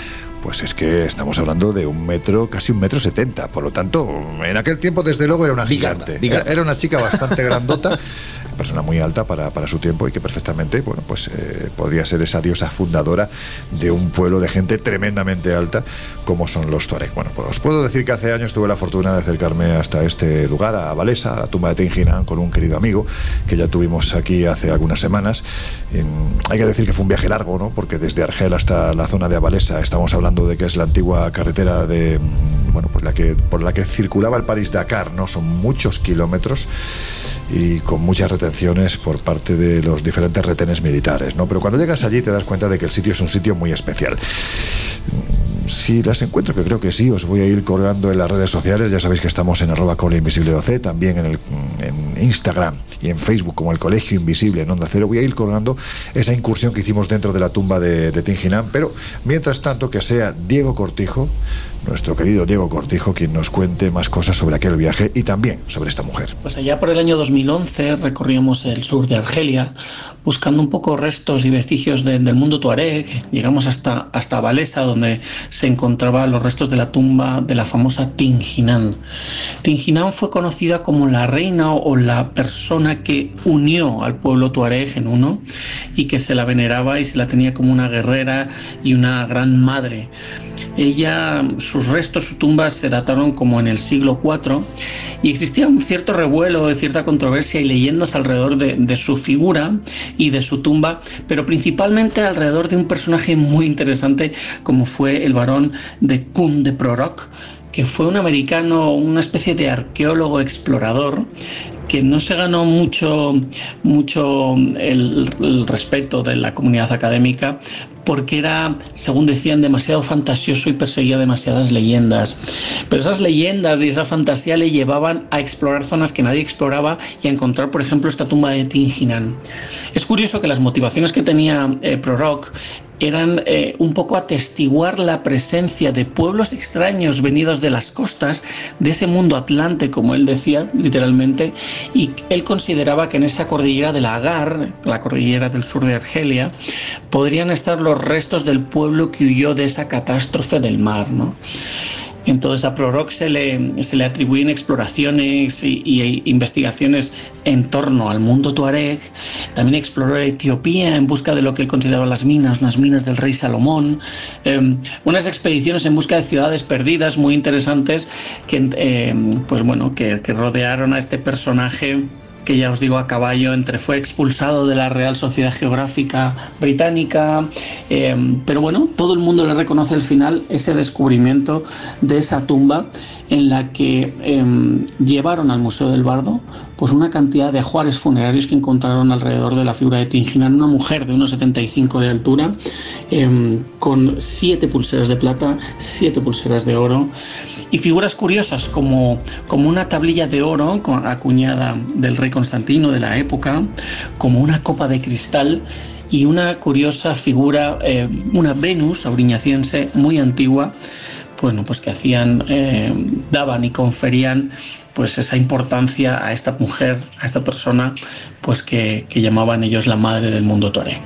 [0.48, 3.50] pues es que estamos hablando de un metro, casi un metro setenta.
[3.50, 4.08] Por lo tanto,
[4.46, 6.20] en aquel tiempo, desde luego, era una gigante.
[6.20, 6.50] bigarda.
[6.50, 8.00] Era una chica bastante grandota,
[8.56, 12.22] persona muy alta para, para su tiempo y que perfectamente, bueno, pues eh, podría ser
[12.22, 13.30] esa diosa fundadora
[13.72, 15.84] de un pueblo de gente tremendamente alta
[16.24, 17.14] como son los Tuareg.
[17.14, 20.48] Bueno, pues os puedo decir que hace años tuve la fortuna de acercarme hasta este
[20.48, 23.06] lugar, a Valesa, a la tumba de Tenjinan, con un querido amigo
[23.48, 25.44] que ya tuvimos aquí hace algunas semanas.
[25.94, 27.70] En- hay que decir que fue un viaje largo, ¿no?
[27.70, 31.32] Porque desde Argel hasta la zona de Avalesa estamos hablando de que es la antigua
[31.32, 35.28] carretera de, mm, bueno, pues la que por la que circulaba el París Dakar, ¿no?
[35.28, 36.68] Son muchos kilómetros
[37.50, 41.48] y con muchas retenciones por parte de los diferentes retenes militares, ¿no?
[41.48, 43.72] Pero cuando llegas allí te das cuenta de que el sitio es un sitio muy
[43.72, 44.18] especial.
[45.66, 48.50] Si las encuentro, que creo que sí, os voy a ir colgando en las redes
[48.50, 48.90] sociales.
[48.90, 51.40] Ya sabéis que estamos en arroba con invisible también en, el,
[51.80, 55.08] en Instagram y en Facebook como el Colegio Invisible en Onda Cero.
[55.08, 55.78] Voy a ir colgando
[56.14, 58.94] esa incursión que hicimos dentro de la tumba de, de Tinginan, pero
[59.26, 61.30] mientras tanto que sea Diego Cortijo,
[61.88, 65.90] nuestro querido Diego Cortijo, quien nos cuente más cosas sobre aquel viaje y también sobre
[65.90, 66.36] esta mujer.
[66.42, 69.72] Pues allá por el año 2011 recorríamos el sur de Argelia
[70.26, 73.06] buscando un poco restos y vestigios de- del mundo tuareg.
[73.32, 78.12] Llegamos hasta, hasta Valesa, donde se encontraban los restos de la tumba de la famosa
[78.18, 78.96] Tinginan.
[79.62, 85.08] Tinginan fue conocida como la reina o la persona que unió al pueblo tuareg en
[85.08, 85.42] uno
[85.96, 88.48] y que se la veneraba y se la tenía como una guerrera
[88.84, 90.10] y una gran madre.
[90.78, 94.62] Ella, sus restos, su tumba se dataron como en el siglo IV
[95.24, 99.76] y existía un cierto revuelo, cierta controversia y leyendas alrededor de, de su figura
[100.18, 104.34] y de su tumba, pero principalmente alrededor de un personaje muy interesante
[104.64, 107.28] como fue el varón de Kun de Prorok,
[107.78, 111.24] que fue un americano, una especie de arqueólogo explorador
[111.88, 113.40] que no se ganó mucho,
[113.84, 115.28] mucho el,
[115.68, 117.60] respeto de la comunidad académica
[118.04, 122.40] porque era, según decían, demasiado fantasioso y perseguía demasiadas leyendas.
[122.90, 127.28] Pero esas leyendas y esa fantasía le llevaban a explorar zonas que nadie exploraba y
[127.28, 129.38] a encontrar, por ejemplo, esta tumba de Tinginan.
[129.94, 132.54] Es curioso que las motivaciones que tenía eh, Prorok
[133.00, 138.44] eran eh, un poco atestiguar la presencia de pueblos extraños venidos de las costas,
[138.80, 141.54] de ese mundo atlante, como él decía, literalmente,
[141.94, 146.52] y él consideraba que en esa cordillera del Agar, la cordillera del sur de Argelia,
[147.10, 151.36] podrían estar los restos del pueblo que huyó de esa catástrofe del mar, ¿no?
[152.28, 157.14] Entonces a Prorok se le, atribuyen exploraciones y, investigaciones
[157.46, 159.00] en torno al mundo tuareg.
[159.56, 163.18] También exploró Etiopía en busca de lo que él consideraba las minas, unas minas del
[163.18, 164.02] rey Salomón.
[164.44, 168.08] Eh, unas expediciones en busca de ciudades perdidas muy interesantes
[168.48, 169.16] que, eh,
[169.48, 172.04] pues bueno, que rodearon a este personaje
[172.48, 177.46] que ya os digo a caballo entre fue expulsado de la Real Sociedad Geográfica Británica,
[177.90, 181.64] eh, pero bueno, todo el mundo le reconoce al final ese descubrimiento
[182.00, 182.86] de esa tumba
[183.30, 184.46] en la que eh,
[185.04, 186.40] llevaron al Museo del Bardo
[186.78, 190.68] pues una cantidad de ajuares funerarios que encontraron alrededor de la figura de Tinginan, una
[190.68, 192.56] mujer de unos 75 de altura,
[193.12, 197.10] eh, con siete pulseras de plata, siete pulseras de oro
[197.72, 203.18] y figuras curiosas como, como una tablilla de oro acuñada del rey Constantino de la
[203.18, 203.64] época,
[204.18, 205.62] como una copa de cristal
[206.10, 210.72] y una curiosa figura, eh, una Venus auriñaciense muy antigua,
[211.42, 212.94] bueno, pues que hacían, eh,
[213.32, 214.52] daban y conferían
[214.94, 217.94] pues esa importancia a esta mujer, a esta persona,
[218.42, 221.00] pues que, llamaban ellos la madre del mundo tuareg.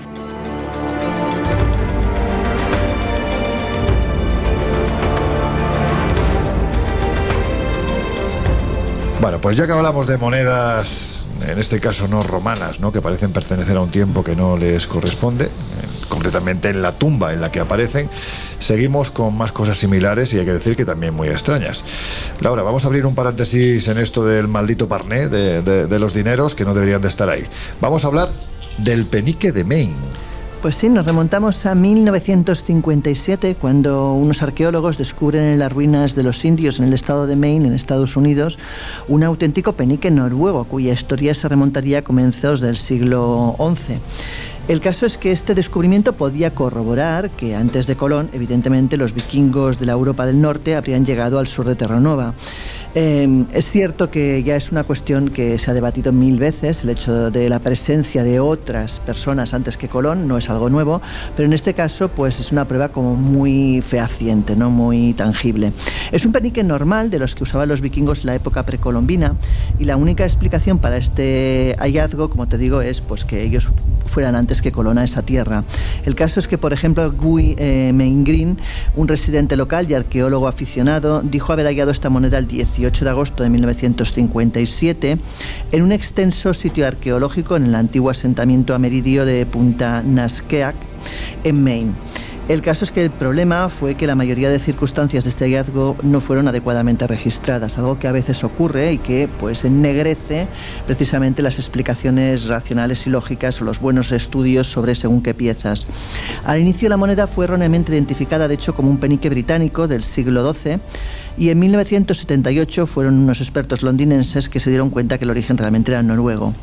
[9.20, 12.92] Bueno, pues ya que hablamos de monedas, en este caso no romanas, ¿no?
[12.92, 15.52] que parecen pertenecer a un tiempo que no les corresponde,
[16.12, 18.10] concretamente en la tumba en la que aparecen,
[18.60, 21.84] seguimos con más cosas similares y hay que decir que también muy extrañas.
[22.42, 26.14] Laura, vamos a abrir un paréntesis en esto del maldito parné, de, de- de los
[26.14, 27.46] dineros que no deberían de estar ahí.
[27.80, 28.30] Vamos a hablar
[28.78, 29.96] del penique de Maine.
[30.62, 36.46] Pues sí, nos remontamos a 1957, cuando unos arqueólogos descubren en las ruinas de los
[36.46, 38.60] indios en el estado de Maine, en Estados Unidos,
[39.08, 43.96] un auténtico penique noruego, cuya historia se remontaría a comienzos del siglo XI.
[44.68, 49.80] El caso es que este descubrimiento podía corroborar que antes de Colón, evidentemente, los vikingos
[49.80, 52.36] de la Europa del Norte habrían llegado al sur de Terranova.
[52.94, 56.90] Eh, es cierto que ya es una cuestión que se ha debatido mil veces, el
[56.90, 61.02] hecho de la presencia de otras personas antes que Colón no es algo nuevo,
[61.38, 65.72] pero en este caso pues es una prueba como muy fehaciente, no muy tangible.
[66.12, 69.38] Es un penique normal de los que usaban los vikingos en la época precolombina
[69.80, 73.70] y la única explicación para este hallazgo, como te digo, es pues que ellos
[74.06, 75.64] fueran antes que Colón a esa tierra.
[76.04, 77.94] El caso es que, por ejemplo, Guy eh,
[78.96, 83.44] un residente local y arqueólogo aficionado, dijo haber hallado esta moneda el 18 de agosto
[83.44, 85.18] de 1957
[85.72, 90.76] en un extenso sitio arqueológico en el antiguo asentamiento ameridio de Punta Naskeak,
[91.44, 91.94] en Maine.
[92.50, 95.96] El caso es que el problema fue que la mayoría de circunstancias de este hallazgo
[96.02, 100.48] no fueron adecuadamente registradas, algo que a veces ocurre y que pues ennegrece
[100.86, 105.88] precisamente las explicaciones racionales y lógicas o los buenos estudios sobre según qué piezas.
[106.44, 110.52] Al inicio la moneda fue erróneamente identificada de hecho como un penique británico del siglo
[110.54, 110.80] XII
[111.38, 115.92] y en 1978 fueron unos expertos londinenses que se dieron cuenta que el origen realmente
[115.92, 116.54] era noruego.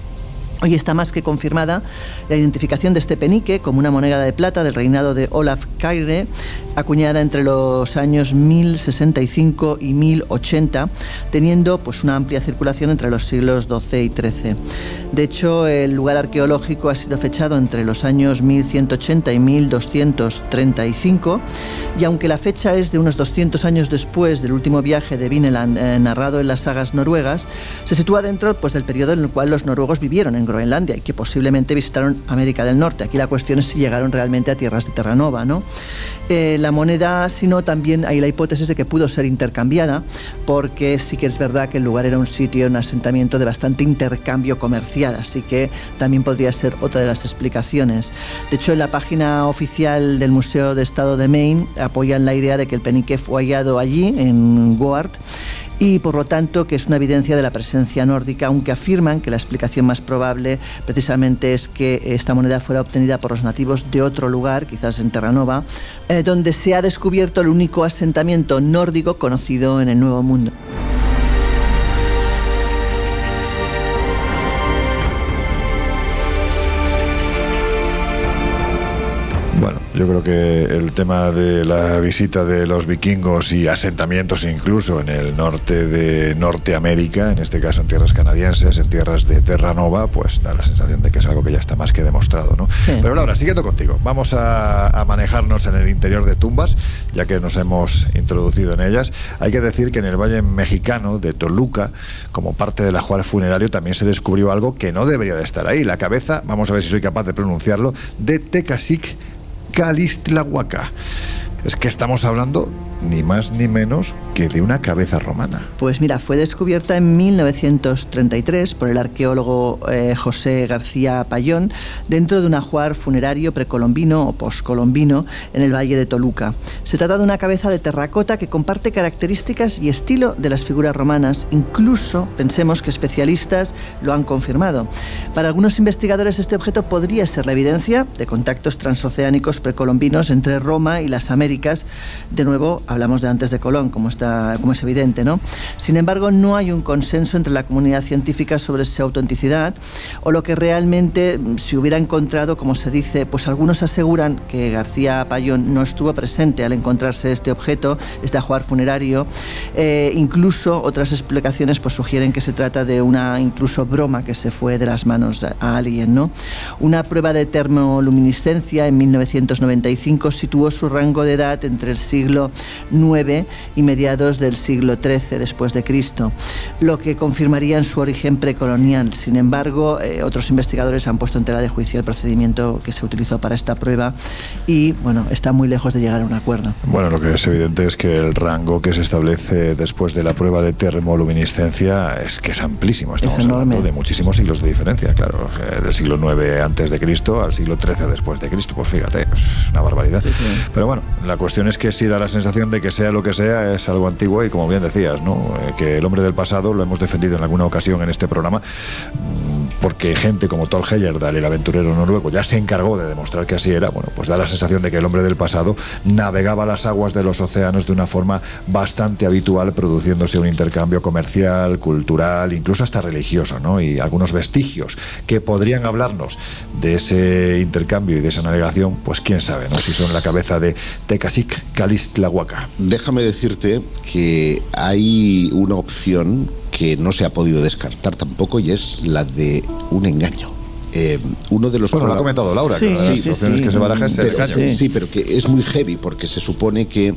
[0.60, 1.82] Hoy está más que confirmada
[2.28, 6.26] la identificación de este penique como una moneda de plata del reinado de Olaf Kyrre,
[6.74, 10.88] acuñada entre los años 1065 y 1080,
[11.30, 14.56] teniendo pues una amplia circulación entre los siglos XII y XIII.
[15.12, 21.40] De hecho, el lugar arqueológico ha sido fechado entre los años 1180 y 1235,
[21.98, 25.78] y aunque la fecha es de unos 200 años después del último viaje de Vineland
[25.78, 27.46] eh, narrado en las sagas noruegas,
[27.84, 31.00] se sitúa dentro pues, del periodo en el cual los noruegos vivieron en Groenlandia y
[31.00, 33.04] que posiblemente visitaron América del Norte.
[33.04, 35.62] Aquí la cuestión es si llegaron realmente a tierras de Terranova, ¿no?
[36.28, 40.02] Eh, la moneda, si no, también hay la hipótesis de que pudo ser intercambiada,
[40.44, 43.82] porque sí que es verdad que el lugar era un sitio, un asentamiento de bastante
[43.82, 48.12] intercambio comercial, así que también podría ser otra de las explicaciones.
[48.50, 52.56] De hecho, en la página oficial del Museo de Estado de Maine apoyan la idea
[52.56, 55.14] de que el penique fue hallado allí, en Goart,
[55.78, 59.30] y por lo tanto que es una evidencia de la presencia nórdica, aunque afirman que
[59.30, 64.02] la explicación más probable precisamente es que esta moneda fuera obtenida por los nativos de
[64.02, 65.64] otro lugar, quizás en Terranova,
[66.08, 70.52] eh, donde se ha descubierto el único asentamiento nórdico conocido en el Nuevo Mundo.
[79.98, 85.08] Yo creo que el tema de la visita de los vikingos y asentamientos incluso en
[85.08, 90.40] el norte de Norteamérica, en este caso en tierras canadienses, en tierras de Terranova, pues
[90.40, 92.68] da la sensación de que es algo que ya está más que demostrado, ¿no?
[92.86, 96.76] Pero Laura, siguiendo contigo, vamos a, a manejarnos en el interior de tumbas,
[97.12, 99.12] ya que nos hemos introducido en ellas.
[99.40, 101.90] Hay que decir que en el Valle Mexicano de Toluca,
[102.30, 105.82] como parte del ajuar funerario, también se descubrió algo que no debería de estar ahí.
[105.82, 109.16] La cabeza, vamos a ver si soy capaz de pronunciarlo, de Tecasic
[109.72, 110.90] Calistlahuaca.
[111.64, 112.68] Es que estamos hablando
[113.02, 115.62] ni más ni menos que de una cabeza romana.
[115.78, 121.72] Pues mira, fue descubierta en 1933 por el arqueólogo eh, José García Payón
[122.08, 126.54] dentro de un ajuar funerario precolombino o poscolombino en el Valle de Toluca.
[126.84, 130.94] Se trata de una cabeza de terracota que comparte características y estilo de las figuras
[130.94, 131.46] romanas.
[131.50, 134.88] Incluso pensemos que especialistas lo han confirmado.
[135.34, 141.00] Para algunos investigadores este objeto podría ser la evidencia de contactos transoceánicos precolombinos entre Roma
[141.00, 141.47] y las Américas.
[141.48, 145.40] De nuevo, hablamos de antes de Colón, como, está, como es evidente, ¿no?
[145.78, 149.74] Sin embargo, no hay un consenso entre la comunidad científica sobre su autenticidad
[150.22, 154.70] o lo que realmente mm, se hubiera encontrado, como se dice, pues algunos aseguran que
[154.70, 159.26] García Payón no estuvo presente al encontrarse este objeto, este ajuar funerario.
[159.76, 164.50] Eh, incluso otras explicaciones pues sugieren que se trata de una incluso broma que se
[164.50, 166.14] fue de las manos a alguien.
[166.14, 166.30] ¿no?
[166.80, 172.50] Una prueba de termoluminiscencia en 1995 situó su rango de edad entre el siglo
[172.90, 173.46] IX
[173.76, 176.32] y mediados del siglo XIII después de Cristo,
[176.80, 179.14] lo que confirmaría en su origen precolonial.
[179.14, 183.04] Sin embargo, eh, otros investigadores han puesto en tela de juicio el procedimiento que se
[183.04, 184.14] utilizó para esta prueba
[184.66, 186.74] y bueno, está muy lejos de llegar a un acuerdo.
[186.84, 190.34] Bueno, lo que es evidente es que el rango que se establece después de la
[190.34, 193.16] prueba de termoluminiscencia es que es amplísimo.
[193.16, 195.48] Estamos hablando de muchísimos siglos de diferencia, claro,
[195.82, 198.74] del siglo IX antes de Cristo al siglo XIII después de Cristo.
[198.74, 200.22] Pues fíjate, es una barbaridad.
[200.72, 203.34] Pero bueno, la cuestión es que sí da la sensación de que sea lo que
[203.34, 205.54] sea, es algo antiguo y como bien decías, ¿no?
[205.60, 208.62] Eh, que el hombre del pasado lo hemos defendido en alguna ocasión en este programa
[209.80, 213.70] porque gente como Thor Heyerdahl, el aventurero noruego, ya se encargó de demostrar que así
[213.70, 217.14] era, bueno, pues da la sensación de que el hombre del pasado navegaba las aguas
[217.14, 223.00] de los océanos de una forma bastante habitual, produciéndose un intercambio comercial, cultural, incluso hasta
[223.00, 223.80] religioso, ¿no?
[223.80, 226.38] Y algunos vestigios que podrían hablarnos
[226.80, 229.78] de ese intercambio y de esa navegación, pues quién sabe, ¿no?
[229.78, 230.74] Si son la cabeza de
[231.06, 232.68] Tecasic Calistlahuaca.
[232.78, 239.00] Déjame decirte que hay una opción que no se ha podido descartar tampoco y es
[239.02, 240.50] la de un engaño.
[240.92, 241.18] Eh,
[241.50, 243.78] uno de los Bueno, lo ha comentado Laura, que una de las opciones que se
[243.78, 244.76] baraja es pero, engaño.
[244.76, 247.14] sí, pero que es muy heavy porque se supone que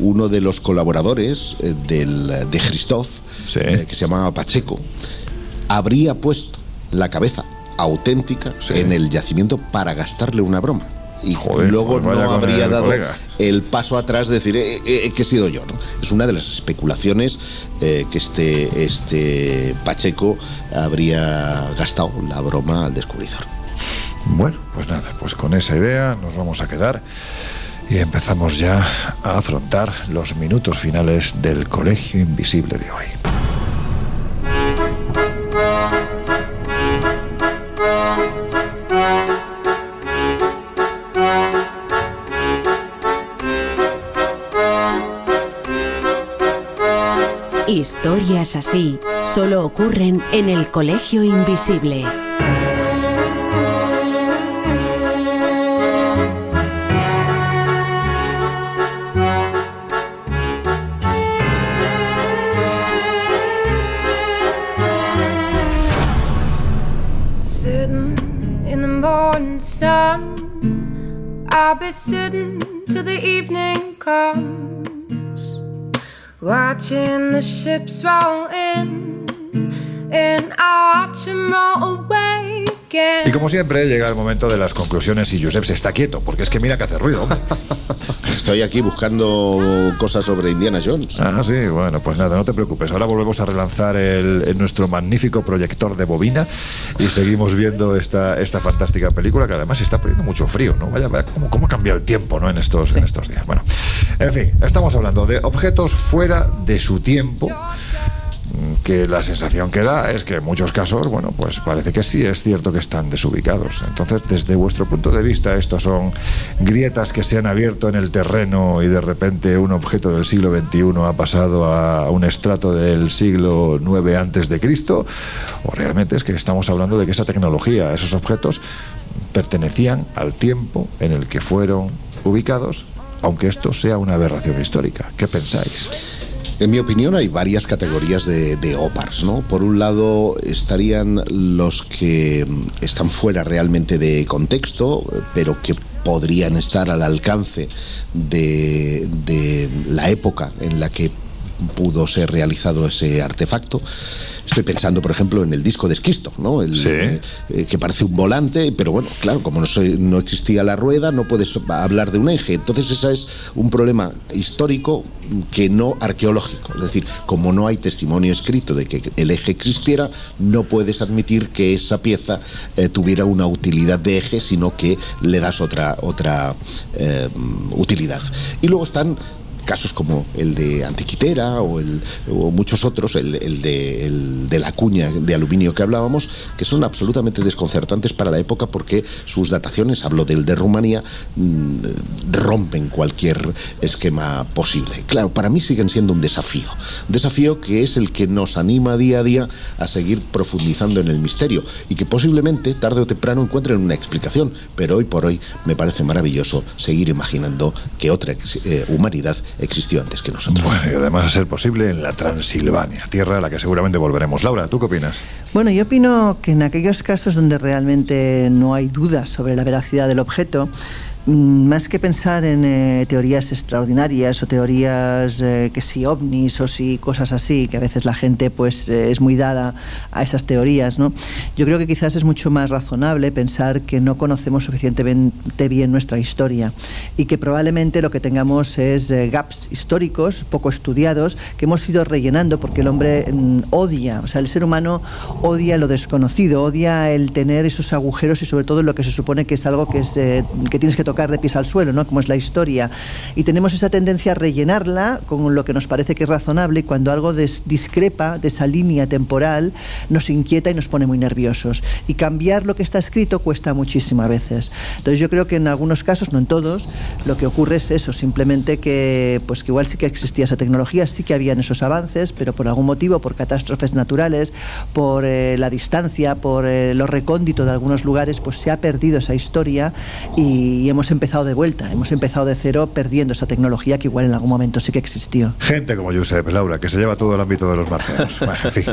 [0.00, 3.08] uno de los colaboradores eh, del, de Christoph,
[3.54, 4.80] eh, que se llamaba Pacheco,
[5.68, 6.58] habría puesto
[6.90, 7.44] la cabeza
[7.78, 10.86] auténtica en el yacimiento para gastarle una broma.
[11.24, 11.36] Y
[11.70, 13.16] luego pues no habría el dado colega.
[13.38, 15.62] el paso atrás de decir eh, eh, que he sido yo.
[15.66, 15.74] ¿no?
[16.02, 17.38] Es una de las especulaciones
[17.80, 20.36] eh, que este, este Pacheco
[20.74, 23.40] habría gastado la broma al descubridor.
[24.26, 27.02] Bueno, pues nada, pues con esa idea nos vamos a quedar
[27.90, 28.82] y empezamos ya
[29.22, 33.04] a afrontar los minutos finales del Colegio Invisible de hoy.
[47.66, 48.98] Historias así
[49.32, 52.04] solo ocurren en el Colegio Invisible.
[71.56, 74.73] I'll be sitting till the evening comes,
[76.44, 79.26] watching the ships roll in,
[80.12, 82.43] and I watch 'em roll away
[83.26, 86.42] Y como siempre, llega el momento de las conclusiones y Josep se está quieto, porque
[86.42, 87.22] es que mira que hace ruido.
[87.22, 87.38] hombre.
[88.36, 91.18] Estoy aquí buscando cosas sobre Indiana Jones.
[91.18, 92.90] Ah, sí, bueno, pues nada, no te preocupes.
[92.92, 96.46] Ahora volvemos a relanzar el, el nuestro magnífico proyector de bobina
[96.98, 100.90] y seguimos viendo esta, esta fantástica película que además está poniendo mucho frío, ¿no?
[100.90, 102.50] Vaya, vaya cómo, cómo ha cambiado el tiempo, ¿no?
[102.50, 103.46] En estos, en estos días.
[103.46, 103.62] Bueno,
[104.18, 107.48] en fin, estamos hablando de objetos fuera de su tiempo
[108.82, 112.24] que la sensación que da es que en muchos casos, bueno, pues parece que sí
[112.24, 113.82] es cierto que están desubicados.
[113.86, 116.12] Entonces, desde vuestro punto de vista, estos son
[116.60, 120.54] grietas que se han abierto en el terreno y de repente un objeto del siglo
[120.54, 125.06] XXI ha pasado a un estrato del siglo IX antes de Cristo,
[125.64, 128.60] o realmente es que estamos hablando de que esa tecnología, esos objetos
[129.32, 131.88] pertenecían al tiempo en el que fueron
[132.24, 132.86] ubicados,
[133.22, 135.10] aunque esto sea una aberración histórica.
[135.16, 136.23] ¿Qué pensáis?
[136.60, 139.40] En mi opinión hay varias categorías de, de OPARs, ¿no?
[139.42, 145.04] Por un lado estarían los que mm, están fuera realmente de contexto,
[145.34, 145.74] pero que
[146.04, 147.68] podrían estar al alcance
[148.12, 151.10] de la época en la que
[151.74, 153.80] pudo ser realizado ese artefacto.
[154.46, 156.60] Estoy pensando, por ejemplo, en el disco de esquisto, ¿no?
[156.62, 160.62] El, eh, eh, que parece un volante, pero bueno, claro, como no, se- no existía
[160.62, 162.52] la rueda, no puedes hablar de un eje.
[162.54, 165.02] Entonces, ese es un problema histórico
[165.50, 166.74] que no arqueológico.
[166.74, 171.48] Es decir, como no hay testimonio escrito de que el eje existiera, no puedes admitir
[171.48, 172.40] que esa pieza
[172.76, 176.54] eh, tuviera una utilidad de eje, sino que le das otra, otra
[176.94, 177.28] eh,
[177.70, 178.20] utilidad.
[178.60, 179.16] Y luego están
[179.64, 182.00] casos como el de Antiquitera o, el,
[182.30, 186.84] o muchos otros, el, de, el de la cuña de aluminio que hablábamos, que son
[186.84, 191.02] absolutamente desconcertantes para la época porque sus dataciones, hablo del de Rumanía,
[191.36, 195.04] mm, rompen cualquier esquema posible.
[195.06, 196.68] Claro, para mí siguen siendo un desafío,
[197.08, 201.18] desafío que es el que nos anima día a día a seguir profundizando en el
[201.18, 205.76] misterio y que posiblemente tarde o temprano encuentren una explicación, pero hoy por hoy me
[205.76, 208.34] parece maravilloso seguir imaginando que otra
[208.64, 210.64] eh, humanidad existió antes que nosotros.
[210.64, 214.42] Bueno, y además a ser posible en la Transilvania, tierra a la que seguramente volveremos.
[214.42, 215.16] Laura, ¿tú qué opinas?
[215.52, 220.08] Bueno, yo opino que en aquellos casos donde realmente no hay dudas sobre la veracidad
[220.08, 220.68] del objeto,
[221.26, 226.98] más que pensar en eh, teorías extraordinarias o teorías eh, que si ovnis o si
[226.98, 229.74] cosas así, que a veces la gente pues eh, es muy dada
[230.12, 231.14] a esas teorías, ¿no?
[231.56, 236.18] Yo creo que quizás es mucho más razonable pensar que no conocemos suficientemente bien nuestra
[236.18, 236.74] historia
[237.16, 242.04] y que probablemente lo que tengamos es eh, gaps históricos poco estudiados que hemos ido
[242.04, 245.00] rellenando porque el hombre mm, odia, o sea, el ser humano
[245.40, 249.46] odia lo desconocido, odia el tener esos agujeros y sobre todo lo que se supone
[249.46, 252.06] que es algo que, es, eh, que tienes que tocar de pies al suelo, ¿no?
[252.06, 252.90] como es la historia.
[253.34, 256.82] Y tenemos esa tendencia a rellenarla con lo que nos parece que es razonable y
[256.82, 259.72] cuando algo des- discrepa de esa línea temporal
[260.10, 261.82] nos inquieta y nos pone muy nerviosos.
[262.06, 264.70] Y cambiar lo que está escrito cuesta muchísimo a veces.
[264.98, 266.88] Entonces yo creo que en algunos casos, no en todos,
[267.24, 271.06] lo que ocurre es eso, simplemente que pues que igual sí que existía esa tecnología,
[271.06, 274.52] sí que habían esos avances, pero por algún motivo, por catástrofes naturales,
[274.92, 279.18] por eh, la distancia, por eh, lo recóndito de algunos lugares, pues se ha perdido
[279.18, 279.92] esa historia
[280.36, 284.34] y, hemos empezado de vuelta, hemos empezado de cero perdiendo esa tecnología que igual en
[284.34, 285.54] algún momento sí que existió.
[285.60, 288.36] Gente como Josep, Laura, que se lleva todo el ámbito de los marcianos.
[288.44, 288.84] Bueno, en fin.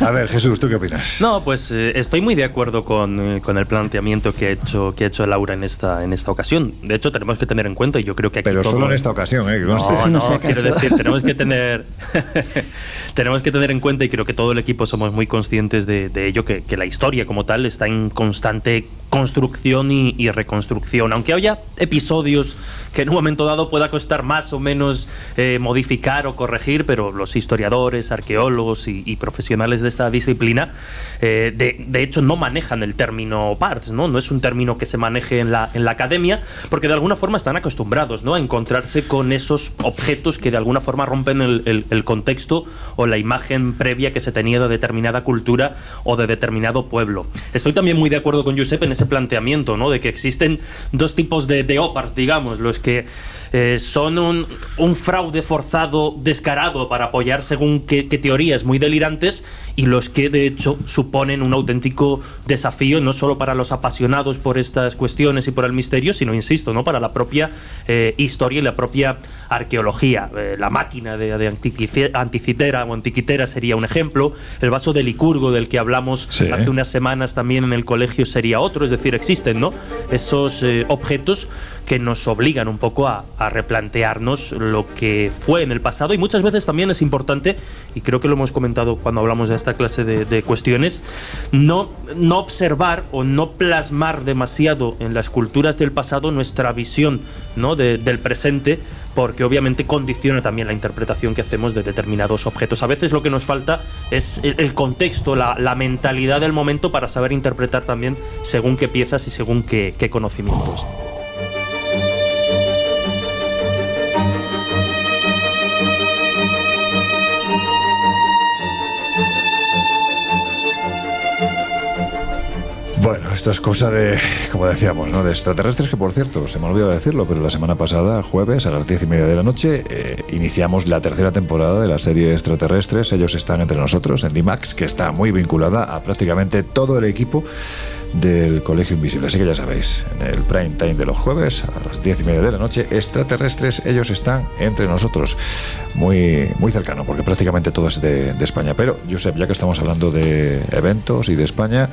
[0.00, 1.02] A ver, Jesús, ¿tú qué opinas?
[1.20, 4.94] No, pues eh, estoy muy de acuerdo con, eh, con el planteamiento que ha hecho
[4.94, 6.72] que ha hecho Laura en esta en esta ocasión.
[6.82, 8.86] De hecho, tenemos que tener en cuenta y yo creo que aquí Pero todo- solo
[8.86, 9.58] en esta ocasión, ¿eh?
[9.60, 11.84] No, no, quiero decir, tenemos que tener
[13.14, 16.08] tenemos que tener en cuenta y creo que todo el equipo somos muy conscientes de,
[16.08, 21.12] de ello que, que la historia como tal está en constante construcción y, y reconstrucción.
[21.12, 22.56] Aunque haya episodios
[22.92, 27.12] que en un momento dado pueda costar más o menos eh, modificar o corregir, pero
[27.12, 30.72] los historiadores, arqueólogos y, y profesionales de esta disciplina,
[31.20, 34.08] eh, de, de hecho, no manejan el término parts, ¿no?
[34.08, 37.16] No es un término que se maneje en la, en la academia, porque de alguna
[37.16, 38.34] forma están acostumbrados, ¿no?
[38.34, 42.64] A encontrarse con esos objetos que de alguna forma rompen el, el- el contexto
[42.96, 47.26] o la imagen previa que se tenía de determinada cultura o de determinado pueblo.
[47.52, 49.90] Estoy también muy de acuerdo con Josep en ese planteamiento, ¿no?
[49.90, 50.58] De que existen
[50.92, 53.06] dos tipos de, de OPARs, digamos, los que
[53.52, 59.44] eh, son un, fraude forzado, descarado para apoyar según qué teorías muy delirantes
[59.76, 64.56] y los que de hecho suponen un auténtico desafío no solo para los apasionados por
[64.56, 66.82] estas cuestiones y por el misterio, sino, insisto, ¿no?
[66.82, 67.50] para la propia
[67.86, 69.18] eh, historia y la propia
[69.50, 70.30] arqueología.
[70.36, 71.46] Eh, la máquina de, de
[72.14, 76.48] anticitera o antiquitera sería un ejemplo, el vaso de Licurgo del que hablamos Sí.
[76.50, 79.72] hace unas semanas también en el colegio sería otro, es decir, existen ¿no?
[80.10, 81.48] esos eh, objetos
[81.86, 86.42] que nos obligan un poco a, replantearnos lo que fue en el pasado y muchas
[86.42, 87.56] veces también es importante,
[87.94, 91.04] y creo que lo hemos comentado cuando hablamos de esta clase de, cuestiones,
[91.52, 97.20] no, no observar o no plasmar demasiado en las culturas del pasado nuestra visión
[97.54, 97.76] ¿no?
[97.76, 98.80] de- del presente
[99.14, 102.82] porque obviamente condiciona también la interpretación que hacemos de determinados objetos.
[102.82, 103.80] A veces lo que nos falta
[104.10, 109.30] es el, contexto, la, mentalidad del momento para saber interpretar también según qué piezas y
[109.30, 110.86] según qué conocimientos.
[123.06, 124.18] Bueno, esto es cosa de,
[124.50, 125.22] como decíamos, ¿no?
[125.22, 128.72] de extraterrestres, que por cierto, se me olvidó decirlo, pero la semana pasada, jueves, a
[128.72, 132.32] las diez y media de la noche, eh, iniciamos la tercera temporada de la serie
[132.32, 133.12] Extraterrestres.
[133.12, 137.44] Ellos están entre nosotros en DIMAX, que está muy vinculada a prácticamente todo el equipo
[138.12, 139.28] del Colegio Invisible.
[139.28, 142.24] Así que ya sabéis, en el prime time de los jueves, a las diez y
[142.24, 145.36] media de la noche, extraterrestres, ellos están entre nosotros,
[145.94, 148.74] muy, muy cercano, porque prácticamente todo es de, de España.
[148.74, 151.88] Pero, Josep, ya que estamos hablando de eventos y de España,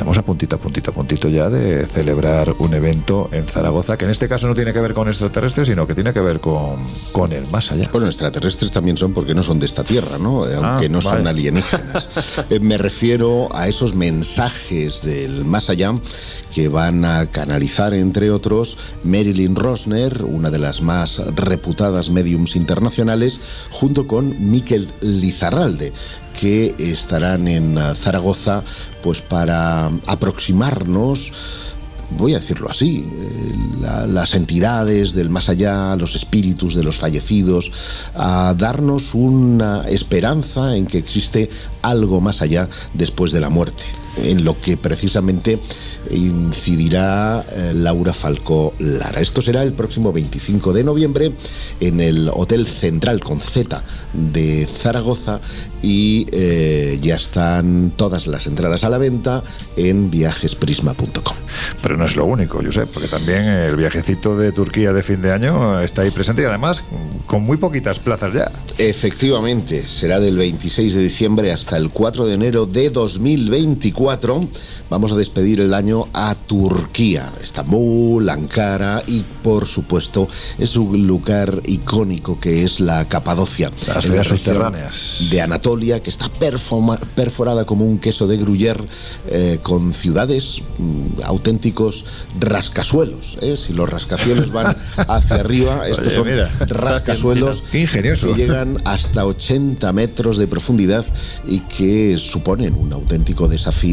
[0.00, 4.06] Estamos a puntito, a puntito, a puntito ya de celebrar un evento en Zaragoza que
[4.06, 6.78] en este caso no tiene que ver con extraterrestres, sino que tiene que ver con,
[7.12, 7.90] con el más allá.
[7.92, 10.48] Bueno, extraterrestres también son porque no son de esta tierra, ¿no?
[10.48, 12.08] Eh, Aunque Ah, no son alienígenas.
[12.48, 15.92] Eh, me refiero a esos mensajes del más allá
[16.54, 23.38] que van a canalizar, entre otros, Marilyn Rosner, una de las más reputadas mediums internacionales,
[23.70, 25.92] junto con Miquel Lizarralde
[26.40, 28.62] que estarán en eh, Zaragoza
[29.02, 31.32] pues para aproximarnos
[32.18, 36.96] voy a decirlo así, eh, la- las entidades del más allá, los espíritus de los
[36.96, 37.70] fallecidos,
[38.16, 41.48] a darnos una esperanza en que existe
[41.82, 43.84] algo más allá después de la muerte,
[44.16, 45.58] en lo que precisamente
[46.10, 49.20] incidirá eh, Laura Falcó Lara.
[49.20, 51.32] Esto será el próximo 25 de noviembre
[51.80, 53.82] en el Hotel Central con Z
[54.12, 55.40] de Zaragoza
[55.82, 59.42] y eh, ya están todas las entradas a la venta
[59.76, 61.36] en viajesprisma.com.
[61.82, 65.22] Pero no es lo único, yo sé, porque también el viajecito de Turquía de fin
[65.22, 66.82] de año está ahí presente y además
[67.26, 68.50] con muy poquitas plazas ya.
[68.78, 73.99] Efectivamente, será del 26 de diciembre hasta el 4 de enero de 2024.
[74.88, 80.26] Vamos a despedir el año a Turquía, Estambul, Ankara y por supuesto
[80.58, 83.70] es un lugar icónico que es la Capadocia.
[83.86, 85.28] Las en la subterráneas.
[85.30, 88.84] De Anatolia, que está perfoma- perforada como un queso de Gruyère
[89.28, 92.04] eh, con ciudades mm, auténticos
[92.40, 93.36] rascasuelos.
[93.42, 93.56] ¿eh?
[93.56, 99.92] Si los rascacielos van hacia arriba, estos Oye, son mira, rascasuelos que llegan hasta 80
[99.92, 101.04] metros de profundidad
[101.46, 103.89] y que suponen un auténtico desafío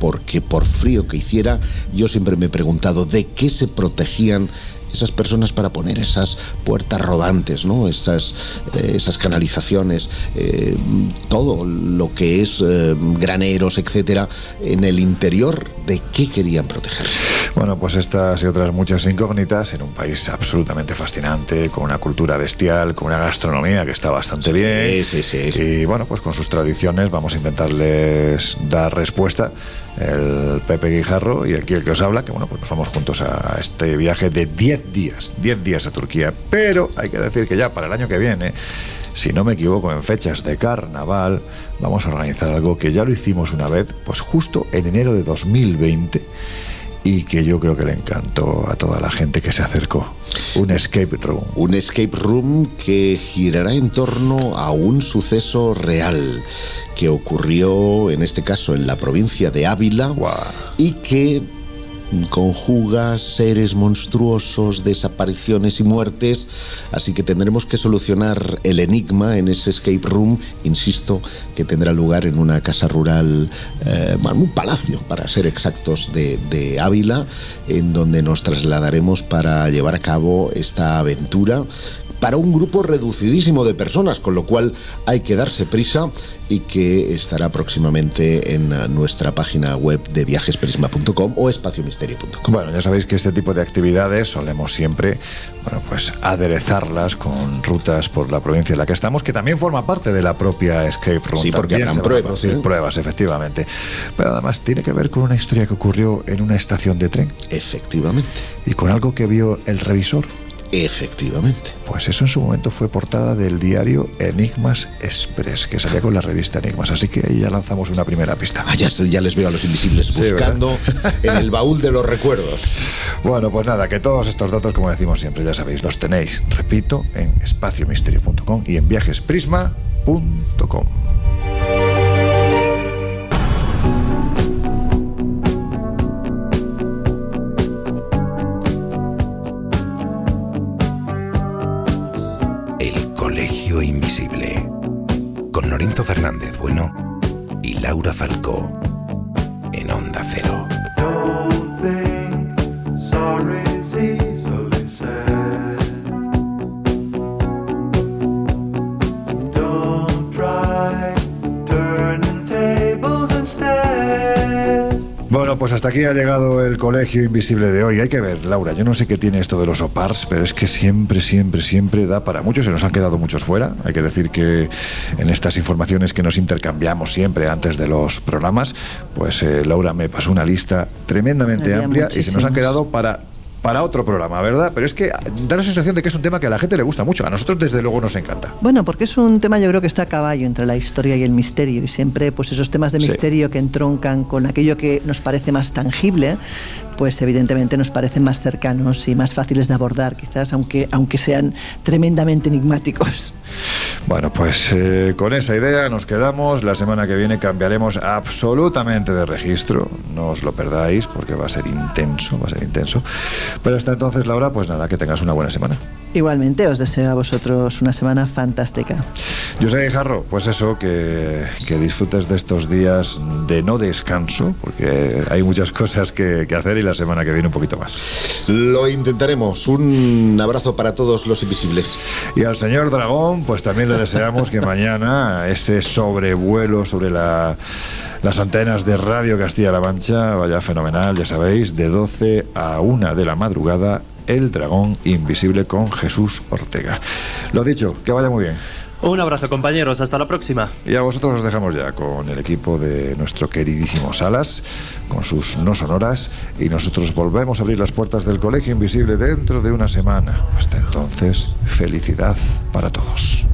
[0.00, 1.58] porque por frío que hiciera,
[1.94, 4.50] yo siempre me he preguntado de qué se protegían
[4.92, 7.88] esas personas para poner esas puertas rodantes, ¿no?
[7.88, 8.34] esas,
[8.74, 10.76] eh, esas canalizaciones, eh,
[11.28, 14.28] todo lo que es eh, graneros, etcétera,
[14.62, 17.06] en el interior, ¿de qué querían proteger?
[17.54, 22.36] Bueno, pues estas y otras muchas incógnitas en un país absolutamente fascinante, con una cultura
[22.36, 25.04] bestial, con una gastronomía que está bastante bien.
[25.04, 25.58] Sí, sí, sí.
[25.58, 29.52] Y bueno, pues con sus tradiciones vamos a intentarles dar respuesta.
[29.98, 33.22] El Pepe Guijarro y aquí el que os habla, que bueno, pues nos vamos juntos
[33.22, 36.32] a este viaje de 10 días, 10 días a Turquía.
[36.50, 38.52] Pero hay que decir que ya para el año que viene,
[39.14, 41.40] si no me equivoco, en fechas de carnaval,
[41.80, 45.22] vamos a organizar algo que ya lo hicimos una vez, pues justo en enero de
[45.22, 46.22] 2020
[47.06, 50.12] y que yo creo que le encantó a toda la gente que se acercó.
[50.56, 51.44] Un escape room.
[51.54, 56.42] Un escape room que girará en torno a un suceso real
[56.96, 60.12] que ocurrió, en este caso, en la provincia de Ávila
[60.78, 61.44] y que
[62.30, 66.48] conjuga seres monstruosos, desapariciones y muertes,
[66.92, 71.20] así que tendremos que solucionar el enigma en ese escape room, insisto,
[71.54, 73.50] que tendrá lugar en una casa rural,
[73.84, 77.26] eh, un palacio, para ser exactos, de Ávila,
[77.68, 81.64] en donde nos trasladaremos para llevar a cabo esta aventura
[82.20, 84.72] para un grupo reducidísimo de personas, con lo cual
[85.06, 86.10] hay que darse prisa
[86.48, 92.52] y que estará próximamente en nuestra página web de viajesprisma.com o espaciomisterio.com.
[92.52, 95.18] Bueno, ya sabéis que este tipo de actividades solemos siempre,
[95.64, 99.86] bueno, pues aderezarlas con rutas por la provincia en la que estamos, que también forma
[99.86, 101.42] parte de la propia escape room.
[101.42, 102.58] Sí, porque También habrán pruebas, ¿eh?
[102.62, 103.66] pruebas, efectivamente.
[104.16, 107.32] Pero además tiene que ver con una historia que ocurrió en una estación de tren.
[107.50, 108.28] Efectivamente.
[108.64, 110.26] Y con algo que vio el revisor.
[110.72, 111.70] Efectivamente.
[111.86, 116.20] Pues eso en su momento fue portada del diario Enigmas Express, que salía con la
[116.20, 116.90] revista Enigmas.
[116.90, 118.64] Así que ahí ya lanzamos una primera pista.
[118.66, 120.76] Ah, ya, ya les veo a los invisibles Sí, buscando
[121.22, 122.60] en el baúl de los recuerdos.
[123.22, 127.04] Bueno, pues nada, que todos estos datos, como decimos siempre, ya sabéis, los tenéis, repito,
[127.14, 130.84] en espaciomisterio.com y en viajesprisma.com.
[144.06, 144.70] Invisible.
[145.52, 147.18] Con Lorenzo Fernández Bueno
[147.60, 148.80] y Laura Falcó.
[149.72, 150.75] En Onda Cero.
[165.66, 167.98] Pues hasta aquí ha llegado el Colegio Invisible de hoy.
[167.98, 170.54] Hay que ver, Laura, yo no sé qué tiene esto de los OPARS, pero es
[170.54, 172.66] que siempre, siempre, siempre da para muchos.
[172.66, 173.74] Se nos han quedado muchos fuera.
[173.82, 174.70] Hay que decir que
[175.18, 178.76] en estas informaciones que nos intercambiamos siempre antes de los programas,
[179.16, 182.86] pues eh, Laura me pasó una lista tremendamente Había amplia y se nos han quedado
[182.86, 183.18] para
[183.66, 184.70] para otro programa, ¿verdad?
[184.72, 185.10] Pero es que
[185.48, 187.26] da la sensación de que es un tema que a la gente le gusta mucho.
[187.26, 188.54] A nosotros, desde luego, nos encanta.
[188.60, 191.24] Bueno, porque es un tema yo creo que está a caballo entre la historia y
[191.24, 193.08] el misterio y siempre pues esos temas de Sí.
[193.08, 196.36] misterio que entroncan con aquello que nos parece más tangible,
[196.96, 201.54] pues evidentemente nos parecen más cercanos y más fáciles de abordar, quizás aunque aunque sean
[201.82, 203.32] tremendamente enigmáticos.
[204.06, 206.62] Bueno, pues eh, con esa idea nos quedamos.
[206.62, 209.90] La semana que viene cambiaremos absolutamente de registro.
[210.14, 213.02] No os lo perdáis porque va a ser intenso, va a ser intenso.
[213.62, 215.76] Pero hasta entonces, Laura, pues nada, que tengas una buena semana.
[216.16, 218.96] Igualmente os deseo a vosotros una semana fantástica.
[219.60, 225.22] Yo soy Jarro, pues eso, que, que disfrutes de estos días de no descanso, porque
[225.30, 228.00] hay muchas cosas que, que hacer y la semana que viene un poquito más.
[228.48, 229.68] Lo intentaremos.
[229.68, 231.94] Un abrazo para todos los invisibles.
[232.34, 237.56] Y al señor Dragón, pues también le deseamos que mañana ese sobrevuelo sobre la,
[238.22, 240.34] las antenas de Radio Castilla-La Mancha.
[240.36, 245.90] Vaya fenomenal, ya sabéis, de 12 a 1 de la madrugada, El Dragón Invisible con
[245.92, 247.00] Jesús Ortega.
[247.52, 248.56] Lo dicho, que vaya muy bien.
[249.02, 250.70] Un abrazo compañeros, hasta la próxima.
[250.86, 254.62] Y a vosotros os dejamos ya con el equipo de nuestro queridísimo Salas,
[255.08, 259.60] con sus no sonoras, y nosotros volvemos a abrir las puertas del Colegio Invisible dentro
[259.60, 260.40] de una semana.
[260.56, 262.36] Hasta entonces, felicidad
[262.72, 263.46] para todos.